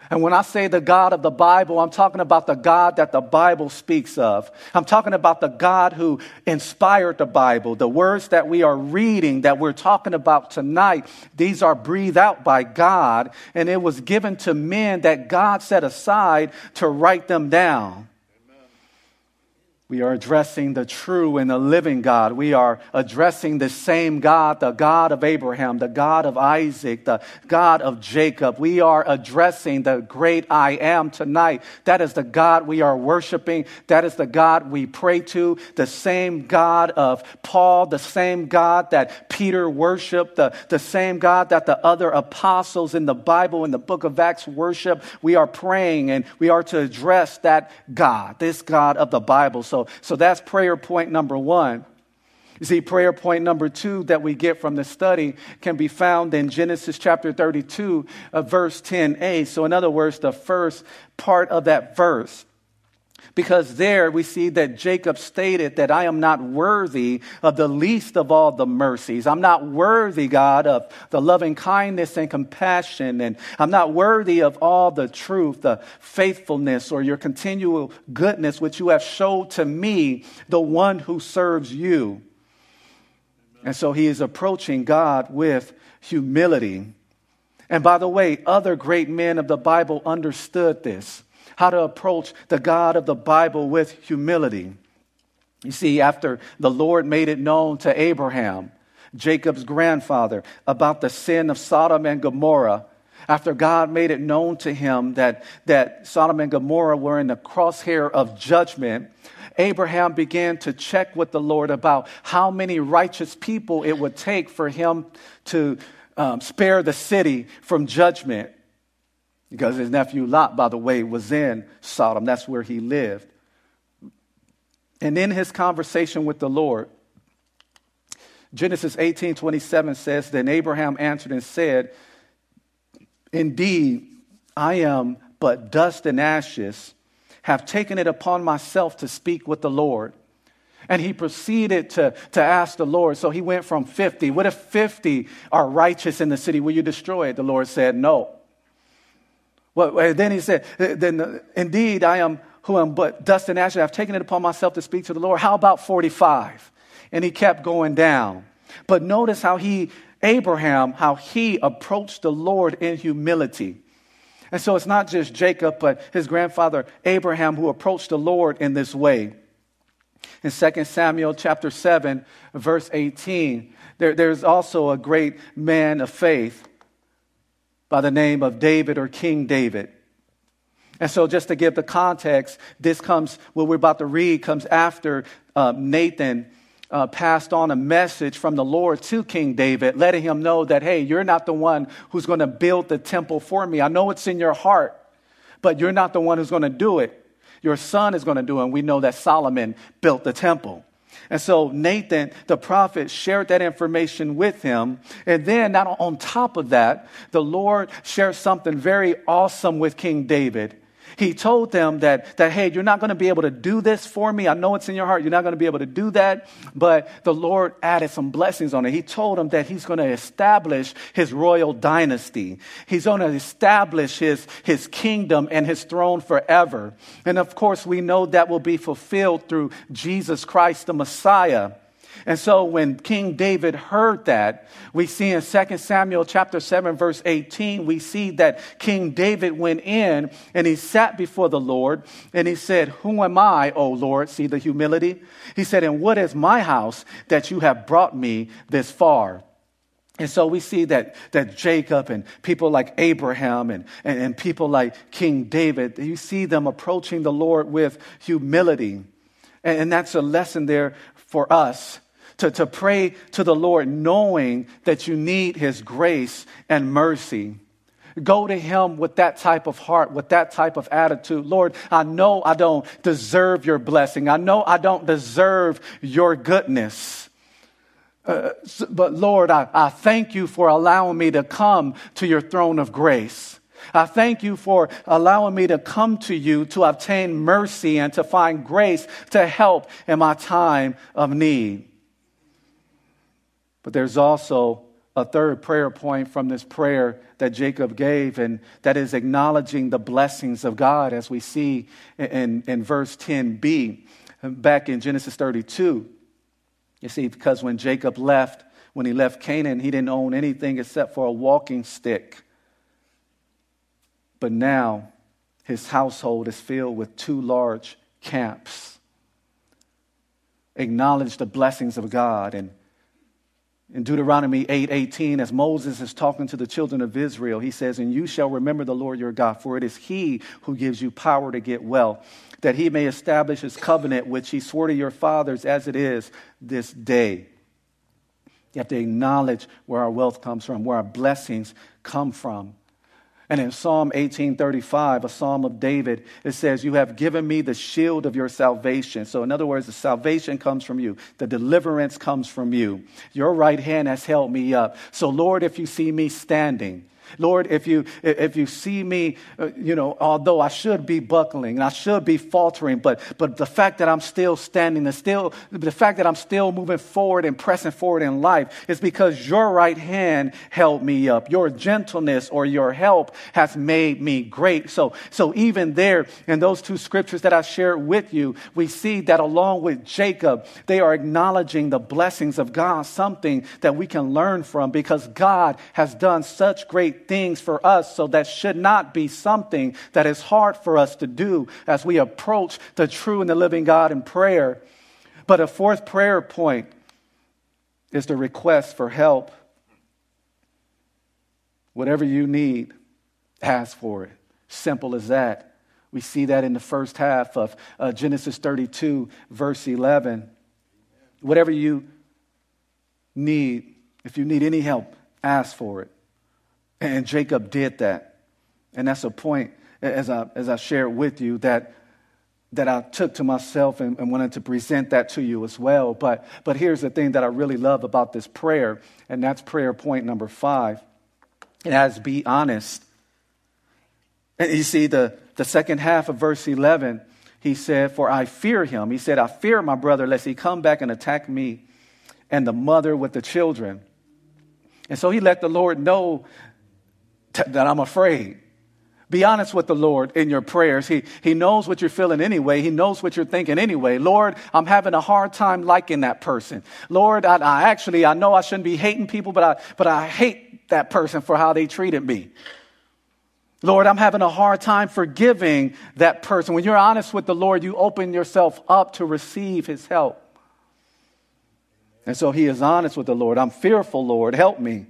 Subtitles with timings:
[0.10, 3.12] And when I say the God of the Bible, I'm talking about the God that
[3.12, 4.49] the Bible speaks of.
[4.74, 7.76] I'm talking about the God who inspired the Bible.
[7.76, 12.43] The words that we are reading, that we're talking about tonight, these are breathed out
[12.43, 17.49] by God, and it was given to men that God set aside to write them
[17.49, 18.08] down.
[19.90, 22.32] We are addressing the true and the living God.
[22.32, 27.22] We are addressing the same God, the God of Abraham, the God of Isaac, the
[27.48, 28.60] God of Jacob.
[28.60, 31.64] We are addressing the great I am tonight.
[31.84, 33.66] That is the God we are worshiping.
[33.88, 35.58] That is the God we pray to.
[35.76, 41.50] The same God of Paul, the same God that Peter worshiped, the, the same God
[41.50, 45.04] that the other apostles in the Bible, in the book of Acts worship.
[45.22, 49.62] We are praying and we are to address that God, this God of the Bible.
[49.74, 51.84] So so, that's prayer point number one.
[52.59, 56.32] You see, prayer point number two that we get from the study can be found
[56.36, 59.47] in Genesis chapter 32, uh, verse 10a.
[59.47, 60.86] So, in other words, the first
[61.17, 62.45] part of that verse.
[63.36, 68.15] Because there we see that Jacob stated that I am not worthy of the least
[68.15, 69.26] of all the mercies.
[69.26, 73.21] I'm not worthy, God, of the loving kindness and compassion.
[73.21, 78.80] And I'm not worthy of all the truth, the faithfulness, or your continual goodness, which
[78.80, 82.21] you have showed to me, the one who serves you.
[83.63, 86.93] And so he is approaching God with humility.
[87.69, 91.24] And by the way, other great men of the Bible understood this
[91.56, 94.74] how to approach the God of the Bible with humility.
[95.64, 98.72] You see, after the Lord made it known to Abraham,
[99.16, 102.86] Jacob's grandfather, about the sin of Sodom and Gomorrah,
[103.28, 107.38] after God made it known to him that, that Sodom and Gomorrah were in the
[107.38, 109.10] crosshair of judgment,
[109.58, 114.49] Abraham began to check with the Lord about how many righteous people it would take
[114.49, 115.06] for him
[115.45, 115.78] to
[116.18, 118.51] um, spare the city from judgment
[119.54, 122.26] because his nephew Lot, by the way, was in Sodom.
[122.26, 123.28] That's where he lived.
[124.99, 126.89] And in his conversation with the Lord,
[128.51, 131.93] Genesis 18 27 says, Then Abraham answered and said,
[133.32, 134.08] Indeed,
[134.58, 136.95] I am but dust and ashes,
[137.43, 140.14] have taken it upon myself to speak with the Lord.
[140.89, 143.18] And he proceeded to, to ask the Lord.
[143.18, 144.32] So he went from 50.
[144.32, 146.60] What if 50 are righteous in the city?
[146.60, 147.36] Will you destroy it?
[147.36, 148.33] The Lord said, No.
[149.76, 153.49] Well, then he said, uh, then uh, indeed I am who I am but dust
[153.49, 153.78] and ashes.
[153.78, 155.39] I've taken it upon myself to speak to the Lord.
[155.39, 156.71] How about 45?
[157.11, 158.45] And he kept going down.
[158.88, 163.82] But notice how he, Abraham, how he approached the Lord in humility.
[164.51, 168.74] And so it's not just Jacob, but his grandfather Abraham who approached the Lord in
[168.74, 169.34] this way.
[170.43, 176.67] In 2 Samuel chapter 7, verse 18, there, there's also a great man of faith
[177.94, 179.88] by the name of David or King David.
[181.00, 184.66] And so, just to give the context, this comes, what we're about to read comes
[184.66, 185.26] after
[185.56, 186.48] uh, Nathan
[186.89, 190.82] uh, passed on a message from the Lord to King David, letting him know that,
[190.82, 193.80] hey, you're not the one who's going to build the temple for me.
[193.80, 195.00] I know it's in your heart,
[195.62, 197.24] but you're not the one who's going to do it.
[197.62, 198.64] Your son is going to do it.
[198.64, 200.84] And we know that Solomon built the temple.
[201.30, 204.99] And so Nathan, the prophet, shared that information with him.
[205.26, 210.28] And then, not on top of that, the Lord shared something very awesome with King
[210.28, 210.83] David.
[211.18, 214.05] He told them that, that hey, you're not going to be able to do this
[214.05, 214.47] for me.
[214.47, 215.22] I know it's in your heart.
[215.22, 216.49] You're not going to be able to do that.
[216.76, 218.91] But the Lord added some blessings on it.
[218.91, 222.59] He told them that he's going to establish his royal dynasty.
[222.88, 226.93] He's going to establish his, his kingdom and his throne forever.
[227.26, 231.74] And of course, we know that will be fulfilled through Jesus Christ, the Messiah.
[232.26, 237.22] And so when King David heard that, we see in 2 Samuel chapter 7 verse
[237.26, 242.03] 18, we see that King David went in and he sat before the Lord
[242.34, 245.22] and he said, "Who am I, O Lord?" See the humility?
[245.55, 249.43] He said, "And what is my house that you have brought me this far?"
[250.20, 254.70] And so we see that, that Jacob and people like Abraham and, and, and people
[254.70, 259.03] like King David, you see them approaching the Lord with humility.
[259.64, 261.99] And, and that's a lesson there for us
[262.38, 267.56] to, to pray to the Lord knowing that you need His grace and mercy.
[268.22, 271.46] Go to Him with that type of heart, with that type of attitude.
[271.46, 274.30] Lord, I know I don't deserve your blessing.
[274.30, 277.30] I know I don't deserve your goodness.
[278.26, 278.52] Uh,
[278.90, 282.92] but Lord, I, I thank you for allowing me to come to your throne of
[282.92, 283.60] grace.
[283.94, 288.24] I thank you for allowing me to come to you to obtain mercy and to
[288.24, 291.90] find grace to help in my time of need.
[293.84, 294.84] But there's also
[295.16, 300.00] a third prayer point from this prayer that Jacob gave, and that is acknowledging the
[300.00, 304.08] blessings of God, as we see in, in verse 10b,
[304.42, 306.10] back in Genesis 32.
[307.02, 308.64] You see, because when Jacob left,
[308.94, 312.42] when he left Canaan, he didn't own anything except for a walking stick.
[314.40, 315.10] But now
[315.64, 318.98] his household is filled with two large camps.
[320.76, 322.72] Acknowledge the blessings of God and
[323.94, 328.00] in Deuteronomy 8 18, as Moses is talking to the children of Israel, he says,
[328.00, 331.12] And you shall remember the Lord your God, for it is he who gives you
[331.12, 332.24] power to get well,
[332.62, 336.32] that he may establish his covenant, which he swore to your fathers as it is
[336.60, 337.46] this day.
[338.74, 342.74] You have to acknowledge where our wealth comes from, where our blessings come from.
[343.54, 347.76] And in Psalm 1835, a psalm of David, it says, You have given me the
[347.76, 349.26] shield of your salvation.
[349.26, 353.04] So, in other words, the salvation comes from you, the deliverance comes from you.
[353.32, 354.97] Your right hand has held me up.
[355.12, 357.06] So, Lord, if you see me standing,
[357.38, 361.76] Lord, if you, if you see me, uh, you know, although I should be buckling
[361.76, 365.54] and I should be faltering, but, but the fact that I'm still standing, and still,
[365.72, 369.72] the fact that I'm still moving forward and pressing forward in life is because your
[369.72, 371.52] right hand held me up.
[371.52, 374.90] Your gentleness or your help has made me great.
[374.90, 379.22] So, so even there in those two scriptures that I shared with you, we see
[379.22, 384.34] that along with Jacob, they are acknowledging the blessings of God, something that we can
[384.34, 389.13] learn from because God has done such great things for us, so that should not
[389.13, 393.49] be something that is hard for us to do as we approach the true and
[393.49, 394.82] the living God in prayer.
[395.47, 396.88] But a fourth prayer point
[398.11, 399.51] is the request for help.
[401.93, 402.93] Whatever you need,
[403.61, 404.32] ask for it.
[404.67, 405.76] Simple as that.
[406.11, 410.49] We see that in the first half of uh, Genesis 32, verse 11.
[411.41, 412.07] Whatever you
[413.36, 416.11] need, if you need any help, ask for it.
[417.04, 418.36] And Jacob did that.
[418.95, 421.95] And that's a point, as I, as I shared with you, that,
[422.72, 426.14] that I took to myself and, and wanted to present that to you as well.
[426.14, 429.93] But, but here's the thing that I really love about this prayer, and that's prayer
[429.93, 431.01] point number five.
[431.84, 433.04] It has be honest.
[434.58, 437.20] And you see, the, the second half of verse 11,
[437.60, 439.12] he said, For I fear him.
[439.12, 441.84] He said, I fear my brother, lest he come back and attack me
[442.49, 443.99] and the mother with the children.
[445.10, 446.45] And so he let the Lord know
[447.54, 448.60] that I'm afraid.
[449.30, 451.08] Be honest with the Lord in your prayers.
[451.08, 452.82] He, he knows what you're feeling anyway.
[452.82, 454.20] He knows what you're thinking anyway.
[454.20, 456.84] Lord, I'm having a hard time liking that person.
[457.10, 460.28] Lord, I, I actually, I know I shouldn't be hating people, but I, but I
[460.28, 462.49] hate that person for how they treated me.
[463.82, 466.76] Lord, I'm having a hard time forgiving that person.
[466.76, 470.39] When you're honest with the Lord, you open yourself up to receive his help.
[472.26, 473.58] And so he is honest with the Lord.
[473.58, 474.54] I'm fearful, Lord.
[474.54, 475.08] Help me.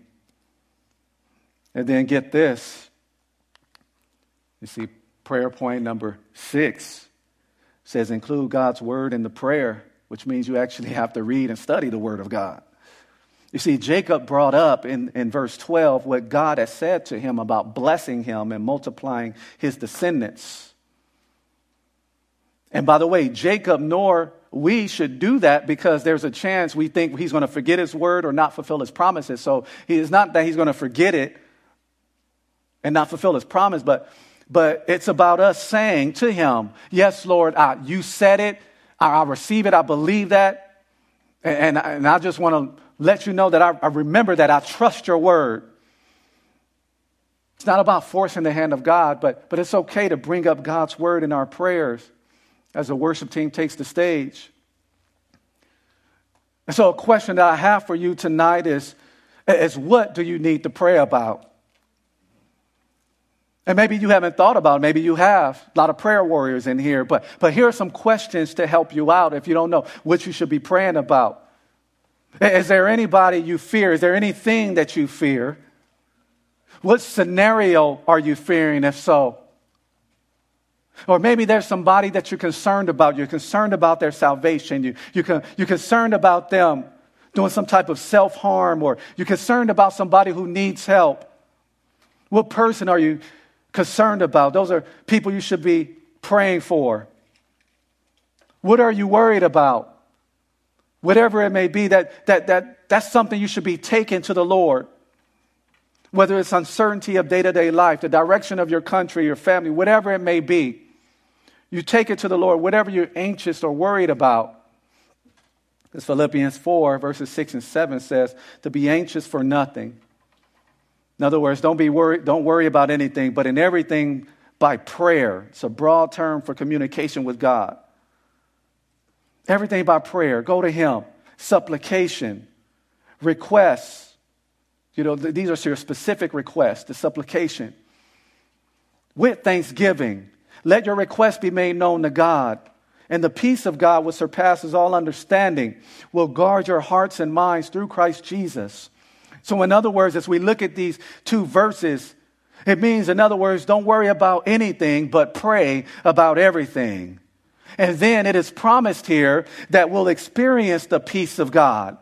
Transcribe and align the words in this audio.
And 1.75 1.87
then 1.87 2.05
get 2.05 2.31
this 2.31 2.89
you 4.63 4.67
see, 4.67 4.87
prayer 5.25 5.49
point 5.49 5.81
number 5.81 6.17
six 6.33 7.05
says 7.83 8.11
include 8.11 8.49
God's 8.49 8.81
word 8.81 9.13
in 9.13 9.21
the 9.21 9.29
prayer, 9.29 9.83
which 10.07 10.25
means 10.25 10.47
you 10.47 10.55
actually 10.55 10.91
have 10.91 11.11
to 11.13 11.21
read 11.21 11.49
and 11.49 11.59
study 11.59 11.89
the 11.89 11.97
word 11.97 12.21
of 12.21 12.29
God. 12.29 12.63
You 13.51 13.59
see, 13.59 13.77
Jacob 13.77 14.25
brought 14.25 14.55
up 14.55 14.85
in, 14.85 15.11
in 15.15 15.31
verse 15.31 15.57
12 15.57 16.05
what 16.05 16.29
God 16.29 16.59
has 16.59 16.71
said 16.71 17.07
to 17.07 17.19
him 17.19 17.39
about 17.39 17.75
blessing 17.75 18.23
him 18.23 18.53
and 18.53 18.63
multiplying 18.63 19.35
his 19.57 19.75
descendants. 19.75 20.73
And 22.71 22.85
by 22.85 22.99
the 22.99 23.07
way, 23.07 23.27
Jacob 23.27 23.81
nor 23.81 24.31
we 24.49 24.87
should 24.87 25.19
do 25.19 25.39
that 25.39 25.67
because 25.67 26.05
there's 26.05 26.23
a 26.23 26.31
chance 26.31 26.73
we 26.73 26.87
think 26.87 27.19
he's 27.19 27.33
going 27.33 27.41
to 27.41 27.49
forget 27.49 27.79
his 27.79 27.93
word 27.93 28.23
or 28.23 28.31
not 28.31 28.53
fulfill 28.53 28.79
his 28.79 28.91
promises. 28.91 29.41
So 29.41 29.65
it's 29.89 30.09
not 30.09 30.31
that 30.33 30.45
he's 30.45 30.55
going 30.55 30.67
to 30.67 30.73
forget 30.73 31.13
it 31.15 31.35
and 32.83 32.93
not 32.93 33.09
fulfill 33.09 33.33
his 33.33 33.43
promise, 33.43 33.83
but 33.83 34.11
but 34.49 34.85
it's 34.87 35.07
about 35.07 35.39
us 35.39 35.61
saying 35.61 36.13
to 36.13 36.31
him, 36.31 36.71
Yes, 36.91 37.25
Lord, 37.25 37.55
I, 37.55 37.77
you 37.83 38.01
said 38.01 38.39
it. 38.39 38.61
I, 38.99 39.09
I, 39.09 39.23
receive 39.23 39.65
it. 39.65 39.73
I 39.73 39.81
believe 39.81 40.29
that. 40.29 40.83
And, 41.43 41.77
and, 41.77 41.77
and 41.77 42.07
I 42.07 42.19
just 42.19 42.39
want 42.39 42.77
to 42.77 42.83
let 42.99 43.25
you 43.25 43.33
know 43.33 43.49
that 43.49 43.61
I, 43.61 43.77
I 43.81 43.87
remember 43.87 44.35
that 44.35 44.49
I 44.49 44.59
trust 44.59 45.07
your 45.07 45.17
word. 45.17 45.69
It's 47.55 47.65
not 47.65 47.79
about 47.79 48.05
forcing 48.05 48.43
the 48.43 48.51
hand 48.51 48.73
of 48.73 48.83
God, 48.83 49.21
but, 49.21 49.49
but 49.49 49.57
it's 49.57 49.73
okay 49.73 50.09
to 50.09 50.17
bring 50.17 50.47
up 50.47 50.63
God's 50.63 50.99
word 50.99 51.23
in 51.23 51.31
our 51.31 51.45
prayers 51.45 52.07
as 52.75 52.89
the 52.89 52.95
worship 52.95 53.29
team 53.29 53.51
takes 53.51 53.75
the 53.75 53.85
stage. 53.85 54.51
And 56.67 56.75
so, 56.75 56.89
a 56.89 56.93
question 56.93 57.37
that 57.37 57.45
I 57.45 57.55
have 57.55 57.87
for 57.87 57.95
you 57.95 58.15
tonight 58.15 58.67
is, 58.67 58.95
is 59.47 59.77
what 59.77 60.13
do 60.13 60.21
you 60.21 60.39
need 60.39 60.63
to 60.63 60.69
pray 60.69 60.97
about? 60.97 61.52
And 63.65 63.77
maybe 63.77 63.95
you 63.95 64.09
haven't 64.09 64.35
thought 64.35 64.57
about 64.57 64.77
it. 64.77 64.81
Maybe 64.81 65.01
you 65.01 65.15
have. 65.15 65.61
A 65.75 65.79
lot 65.79 65.89
of 65.89 65.97
prayer 65.97 66.23
warriors 66.23 66.67
in 66.67 66.77
here. 66.77 67.05
But, 67.05 67.23
but 67.39 67.53
here 67.53 67.67
are 67.67 67.71
some 67.71 67.89
questions 67.89 68.55
to 68.55 68.67
help 68.67 68.93
you 68.93 69.09
out 69.09 69.33
if 69.33 69.47
you 69.47 69.53
don't 69.53 69.69
know 69.69 69.85
what 70.03 70.25
you 70.25 70.33
should 70.33 70.49
be 70.49 70.59
praying 70.59 70.97
about. 70.97 71.39
Is 72.41 72.67
there 72.67 72.87
anybody 72.87 73.37
you 73.37 73.57
fear? 73.57 73.93
Is 73.93 74.01
there 74.01 74.15
anything 74.15 74.73
that 74.73 74.95
you 74.95 75.07
fear? 75.07 75.57
What 76.81 76.99
scenario 76.99 78.01
are 78.07 78.19
you 78.19 78.35
fearing, 78.35 78.83
if 78.83 78.97
so? 78.97 79.37
Or 81.07 81.19
maybe 81.19 81.45
there's 81.45 81.65
somebody 81.65 82.09
that 82.11 82.31
you're 82.31 82.37
concerned 82.37 82.89
about. 82.89 83.15
You're 83.15 83.27
concerned 83.27 83.73
about 83.73 83.99
their 83.99 84.11
salvation. 84.11 84.83
You, 84.83 84.95
you 85.13 85.23
can, 85.23 85.43
you're 85.57 85.67
concerned 85.67 86.13
about 86.13 86.49
them 86.49 86.85
doing 87.33 87.49
some 87.49 87.65
type 87.65 87.89
of 87.89 87.97
self 87.97 88.35
harm, 88.35 88.83
or 88.83 88.97
you're 89.15 89.25
concerned 89.25 89.69
about 89.69 89.93
somebody 89.93 90.31
who 90.31 90.47
needs 90.47 90.85
help. 90.85 91.29
What 92.29 92.49
person 92.49 92.89
are 92.89 92.99
you 92.99 93.19
concerned 93.73 94.21
about. 94.21 94.53
Those 94.53 94.71
are 94.71 94.81
people 95.05 95.33
you 95.33 95.41
should 95.41 95.61
be 95.61 95.95
praying 96.21 96.61
for. 96.61 97.07
What 98.61 98.79
are 98.79 98.91
you 98.91 99.07
worried 99.07 99.43
about? 99.43 99.89
Whatever 101.01 101.41
it 101.41 101.49
may 101.49 101.67
be, 101.67 101.89
that, 101.89 102.25
that, 102.27 102.47
that, 102.47 102.87
that's 102.87 103.11
something 103.11 103.39
you 103.39 103.47
should 103.47 103.65
be 103.65 103.77
taking 103.77 104.21
to 104.21 104.33
the 104.33 104.45
Lord. 104.45 104.87
Whether 106.11 106.39
it's 106.39 106.53
uncertainty 106.53 107.17
of 107.17 107.27
day 107.27 107.41
to 107.41 107.51
day 107.51 107.71
life, 107.71 108.01
the 108.01 108.09
direction 108.09 108.59
of 108.59 108.69
your 108.69 108.79
country, 108.79 109.25
your 109.25 109.35
family, 109.35 109.71
whatever 109.71 110.13
it 110.13 110.21
may 110.21 110.39
be, 110.39 110.81
you 111.69 111.81
take 111.81 112.09
it 112.09 112.19
to 112.19 112.27
the 112.27 112.37
Lord, 112.37 112.61
whatever 112.61 112.91
you're 112.91 113.09
anxious 113.15 113.63
or 113.63 113.73
worried 113.73 114.11
about. 114.11 114.61
As 115.93 116.05
Philippians 116.05 116.57
4, 116.57 116.99
verses 116.99 117.29
6 117.31 117.55
and 117.55 117.63
7 117.63 117.99
says, 117.99 118.35
to 118.61 118.69
be 118.69 118.89
anxious 118.89 119.27
for 119.27 119.43
nothing 119.43 119.99
in 121.23 121.27
other 121.27 121.39
words, 121.39 121.61
don't 121.61 121.77
be 121.77 121.89
worried, 121.89 122.25
don't 122.25 122.43
worry 122.43 122.65
about 122.65 122.91
anything, 122.91 123.31
but 123.31 123.47
in 123.47 123.57
everything 123.57 124.27
by 124.59 124.75
prayer. 124.75 125.47
It's 125.51 125.63
a 125.63 125.69
broad 125.69 126.11
term 126.11 126.41
for 126.41 126.53
communication 126.53 127.23
with 127.23 127.39
God. 127.39 127.77
Everything 129.47 129.85
by 129.85 129.99
prayer. 129.99 130.41
Go 130.41 130.61
to 130.61 130.69
Him. 130.69 131.05
Supplication, 131.37 132.45
requests. 133.21 134.17
You 134.95 135.05
know, 135.05 135.15
these 135.15 135.49
are 135.49 135.69
your 135.69 135.77
specific 135.77 136.33
requests, 136.33 136.83
the 136.83 136.93
supplication. 136.93 137.73
With 139.15 139.45
thanksgiving, 139.45 140.29
let 140.65 140.85
your 140.85 140.95
request 140.95 141.39
be 141.39 141.51
made 141.51 141.77
known 141.77 142.03
to 142.03 142.09
God. 142.09 142.59
And 143.09 143.23
the 143.23 143.29
peace 143.29 143.65
of 143.65 143.77
God, 143.77 144.03
which 144.03 144.15
surpasses 144.15 144.73
all 144.73 144.93
understanding, 144.93 145.77
will 146.11 146.27
guard 146.27 146.67
your 146.67 146.81
hearts 146.81 147.21
and 147.21 147.33
minds 147.33 147.69
through 147.69 147.87
Christ 147.87 148.25
Jesus. 148.25 148.89
So, 149.43 149.61
in 149.61 149.71
other 149.71 149.89
words, 149.89 150.15
as 150.15 150.27
we 150.27 150.39
look 150.39 150.61
at 150.61 150.75
these 150.75 150.97
two 151.25 151.45
verses, 151.45 152.15
it 152.65 152.79
means, 152.79 153.09
in 153.09 153.19
other 153.19 153.35
words, 153.35 153.65
don't 153.65 153.85
worry 153.85 154.07
about 154.07 154.43
anything, 154.47 155.09
but 155.09 155.33
pray 155.33 155.85
about 156.03 156.37
everything. 156.37 157.19
And 157.77 157.97
then 157.97 158.25
it 158.25 158.35
is 158.35 158.51
promised 158.51 159.05
here 159.07 159.45
that 159.69 159.89
we'll 159.89 160.07
experience 160.07 160.85
the 160.85 160.99
peace 160.99 161.39
of 161.39 161.51
God. 161.51 161.97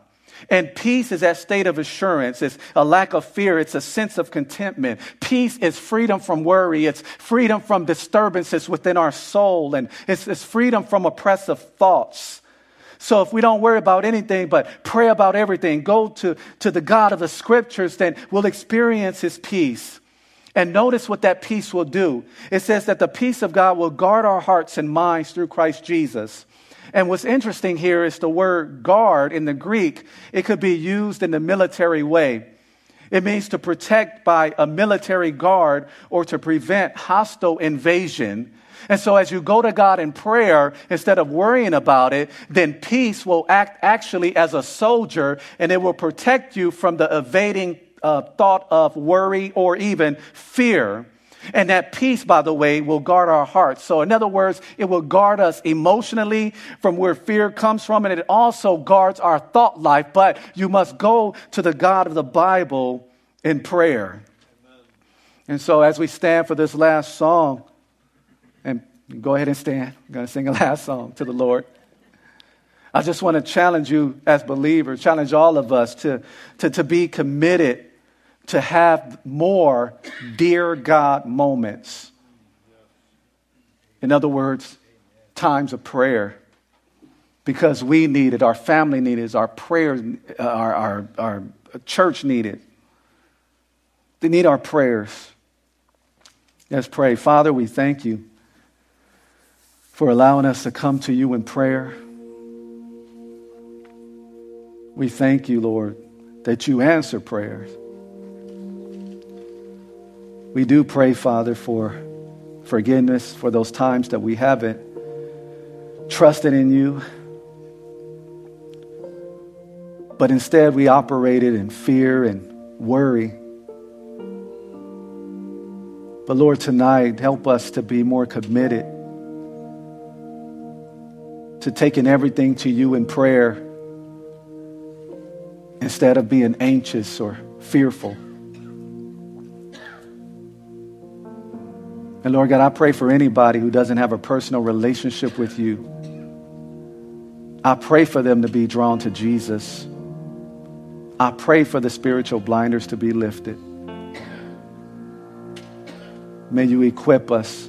And 0.50 0.74
peace 0.74 1.12
is 1.12 1.20
that 1.20 1.36
state 1.36 1.66
of 1.66 1.78
assurance. 1.78 2.42
It's 2.42 2.58
a 2.74 2.84
lack 2.84 3.14
of 3.14 3.24
fear. 3.24 3.58
It's 3.58 3.74
a 3.74 3.80
sense 3.80 4.18
of 4.18 4.30
contentment. 4.30 5.00
Peace 5.20 5.56
is 5.58 5.78
freedom 5.78 6.20
from 6.20 6.44
worry. 6.44 6.86
It's 6.86 7.00
freedom 7.00 7.60
from 7.60 7.84
disturbances 7.84 8.68
within 8.68 8.96
our 8.96 9.12
soul. 9.12 9.74
And 9.74 9.88
it's, 10.08 10.26
it's 10.26 10.44
freedom 10.44 10.84
from 10.84 11.06
oppressive 11.06 11.60
thoughts. 11.76 12.41
So 13.02 13.20
if 13.20 13.32
we 13.32 13.40
don't 13.40 13.60
worry 13.60 13.78
about 13.78 14.04
anything 14.04 14.46
but 14.46 14.84
pray 14.84 15.08
about 15.08 15.34
everything, 15.34 15.82
go 15.82 16.06
to, 16.08 16.36
to 16.60 16.70
the 16.70 16.80
God 16.80 17.10
of 17.10 17.18
the 17.18 17.26
scriptures, 17.26 17.96
then 17.96 18.14
we'll 18.30 18.46
experience 18.46 19.20
his 19.20 19.40
peace. 19.40 19.98
And 20.54 20.72
notice 20.72 21.08
what 21.08 21.22
that 21.22 21.42
peace 21.42 21.74
will 21.74 21.84
do. 21.84 22.24
It 22.52 22.60
says 22.60 22.86
that 22.86 23.00
the 23.00 23.08
peace 23.08 23.42
of 23.42 23.50
God 23.50 23.76
will 23.76 23.90
guard 23.90 24.24
our 24.24 24.40
hearts 24.40 24.78
and 24.78 24.88
minds 24.88 25.32
through 25.32 25.48
Christ 25.48 25.82
Jesus. 25.82 26.46
And 26.92 27.08
what's 27.08 27.24
interesting 27.24 27.76
here 27.76 28.04
is 28.04 28.20
the 28.20 28.28
word 28.28 28.84
guard 28.84 29.32
in 29.32 29.46
the 29.46 29.54
Greek, 29.54 30.06
it 30.32 30.44
could 30.44 30.60
be 30.60 30.76
used 30.76 31.24
in 31.24 31.32
the 31.32 31.40
military 31.40 32.04
way. 32.04 32.46
It 33.10 33.24
means 33.24 33.48
to 33.48 33.58
protect 33.58 34.24
by 34.24 34.54
a 34.56 34.66
military 34.66 35.32
guard 35.32 35.88
or 36.08 36.24
to 36.26 36.38
prevent 36.38 36.96
hostile 36.96 37.58
invasion. 37.58 38.54
And 38.88 39.00
so 39.00 39.16
as 39.16 39.30
you 39.30 39.42
go 39.42 39.62
to 39.62 39.72
God 39.72 40.00
in 40.00 40.12
prayer, 40.12 40.72
instead 40.90 41.18
of 41.18 41.30
worrying 41.30 41.74
about 41.74 42.12
it, 42.12 42.30
then 42.48 42.74
peace 42.74 43.24
will 43.24 43.46
act 43.48 43.78
actually 43.82 44.36
as 44.36 44.54
a 44.54 44.62
soldier 44.62 45.38
and 45.58 45.72
it 45.72 45.80
will 45.80 45.94
protect 45.94 46.56
you 46.56 46.70
from 46.70 46.96
the 46.96 47.16
evading 47.16 47.78
uh, 48.02 48.22
thought 48.22 48.66
of 48.70 48.96
worry 48.96 49.52
or 49.54 49.76
even 49.76 50.16
fear. 50.32 51.06
And 51.52 51.70
that 51.70 51.92
peace, 51.92 52.24
by 52.24 52.42
the 52.42 52.54
way, 52.54 52.80
will 52.80 53.00
guard 53.00 53.28
our 53.28 53.44
hearts. 53.44 53.82
So, 53.82 54.00
in 54.02 54.12
other 54.12 54.28
words, 54.28 54.60
it 54.78 54.84
will 54.84 55.00
guard 55.00 55.40
us 55.40 55.60
emotionally 55.62 56.54
from 56.80 56.96
where 56.96 57.16
fear 57.16 57.50
comes 57.50 57.84
from, 57.84 58.04
and 58.04 58.16
it 58.16 58.24
also 58.28 58.76
guards 58.76 59.18
our 59.18 59.40
thought 59.40 59.80
life. 59.80 60.12
But 60.12 60.38
you 60.54 60.68
must 60.68 60.98
go 60.98 61.34
to 61.52 61.62
the 61.62 61.74
God 61.74 62.06
of 62.06 62.14
the 62.14 62.22
Bible 62.22 63.08
in 63.42 63.58
prayer. 63.58 64.22
Amen. 64.64 64.80
And 65.48 65.60
so, 65.60 65.82
as 65.82 65.98
we 65.98 66.06
stand 66.06 66.46
for 66.46 66.54
this 66.54 66.76
last 66.76 67.16
song, 67.16 67.64
and 68.64 68.82
go 69.20 69.34
ahead 69.34 69.48
and 69.48 69.56
stand. 69.56 69.94
I'm 70.08 70.14
going 70.14 70.26
to 70.26 70.32
sing 70.32 70.48
a 70.48 70.52
last 70.52 70.84
song 70.84 71.12
to 71.12 71.24
the 71.24 71.32
Lord. 71.32 71.64
I 72.94 73.02
just 73.02 73.22
want 73.22 73.36
to 73.36 73.40
challenge 73.40 73.90
you 73.90 74.20
as 74.26 74.42
believers, 74.42 75.00
challenge 75.00 75.32
all 75.32 75.56
of 75.56 75.72
us 75.72 75.94
to, 75.96 76.22
to, 76.58 76.70
to 76.70 76.84
be 76.84 77.08
committed 77.08 77.86
to 78.46 78.60
have 78.60 79.24
more 79.24 79.94
dear 80.36 80.76
God 80.76 81.24
moments. 81.24 82.10
In 84.02 84.12
other 84.12 84.28
words, 84.28 84.76
times 85.34 85.72
of 85.72 85.84
prayer. 85.84 86.38
Because 87.44 87.82
we 87.82 88.06
need 88.06 88.34
it, 88.34 88.42
our 88.42 88.54
family 88.54 89.00
needs 89.00 89.34
it, 89.34 89.38
our 89.38 89.48
prayers, 89.48 90.00
uh, 90.38 90.42
our, 90.42 90.74
our, 90.74 91.08
our 91.18 91.42
church 91.86 92.24
need 92.24 92.46
it. 92.46 92.60
They 94.20 94.28
need 94.28 94.46
our 94.46 94.58
prayers. 94.58 95.32
Let's 96.70 96.86
pray. 96.86 97.16
Father, 97.16 97.52
we 97.52 97.66
thank 97.66 98.04
you 98.04 98.30
for 100.02 100.10
allowing 100.10 100.44
us 100.44 100.64
to 100.64 100.72
come 100.72 100.98
to 100.98 101.12
you 101.12 101.32
in 101.32 101.44
prayer. 101.44 101.94
We 104.96 105.08
thank 105.08 105.48
you, 105.48 105.60
Lord, 105.60 105.96
that 106.42 106.66
you 106.66 106.80
answer 106.80 107.20
prayers. 107.20 107.70
We 110.54 110.64
do 110.64 110.82
pray, 110.82 111.14
Father, 111.14 111.54
for 111.54 111.96
forgiveness 112.64 113.32
for 113.32 113.52
those 113.52 113.70
times 113.70 114.08
that 114.08 114.18
we 114.18 114.34
haven't 114.34 114.80
trusted 116.10 116.52
in 116.52 116.72
you, 116.72 117.00
but 120.18 120.32
instead 120.32 120.74
we 120.74 120.88
operated 120.88 121.54
in 121.54 121.70
fear 121.70 122.24
and 122.24 122.52
worry. 122.80 123.28
But 126.26 126.36
Lord, 126.36 126.58
tonight, 126.58 127.20
help 127.20 127.46
us 127.46 127.70
to 127.70 127.82
be 127.82 128.02
more 128.02 128.26
committed 128.26 128.91
to 131.62 131.70
taking 131.70 132.06
everything 132.06 132.54
to 132.56 132.68
you 132.68 132.94
in 132.94 133.06
prayer 133.06 133.52
instead 135.80 136.16
of 136.16 136.28
being 136.28 136.56
anxious 136.60 137.20
or 137.20 137.38
fearful. 137.60 138.16
And 142.24 142.32
Lord 142.32 142.48
God, 142.48 142.60
I 142.60 142.68
pray 142.68 142.92
for 142.92 143.10
anybody 143.10 143.58
who 143.58 143.70
doesn't 143.70 143.96
have 143.96 144.12
a 144.12 144.18
personal 144.18 144.62
relationship 144.62 145.38
with 145.38 145.58
you. 145.58 145.88
I 147.64 147.74
pray 147.74 148.04
for 148.04 148.22
them 148.22 148.42
to 148.42 148.48
be 148.48 148.66
drawn 148.66 148.98
to 149.00 149.10
Jesus. 149.10 149.86
I 151.20 151.30
pray 151.30 151.62
for 151.64 151.80
the 151.80 151.90
spiritual 151.90 152.40
blinders 152.40 152.88
to 152.88 152.96
be 152.96 153.12
lifted. 153.12 153.56
May 156.50 156.64
you 156.64 156.82
equip 156.82 157.30
us. 157.30 157.68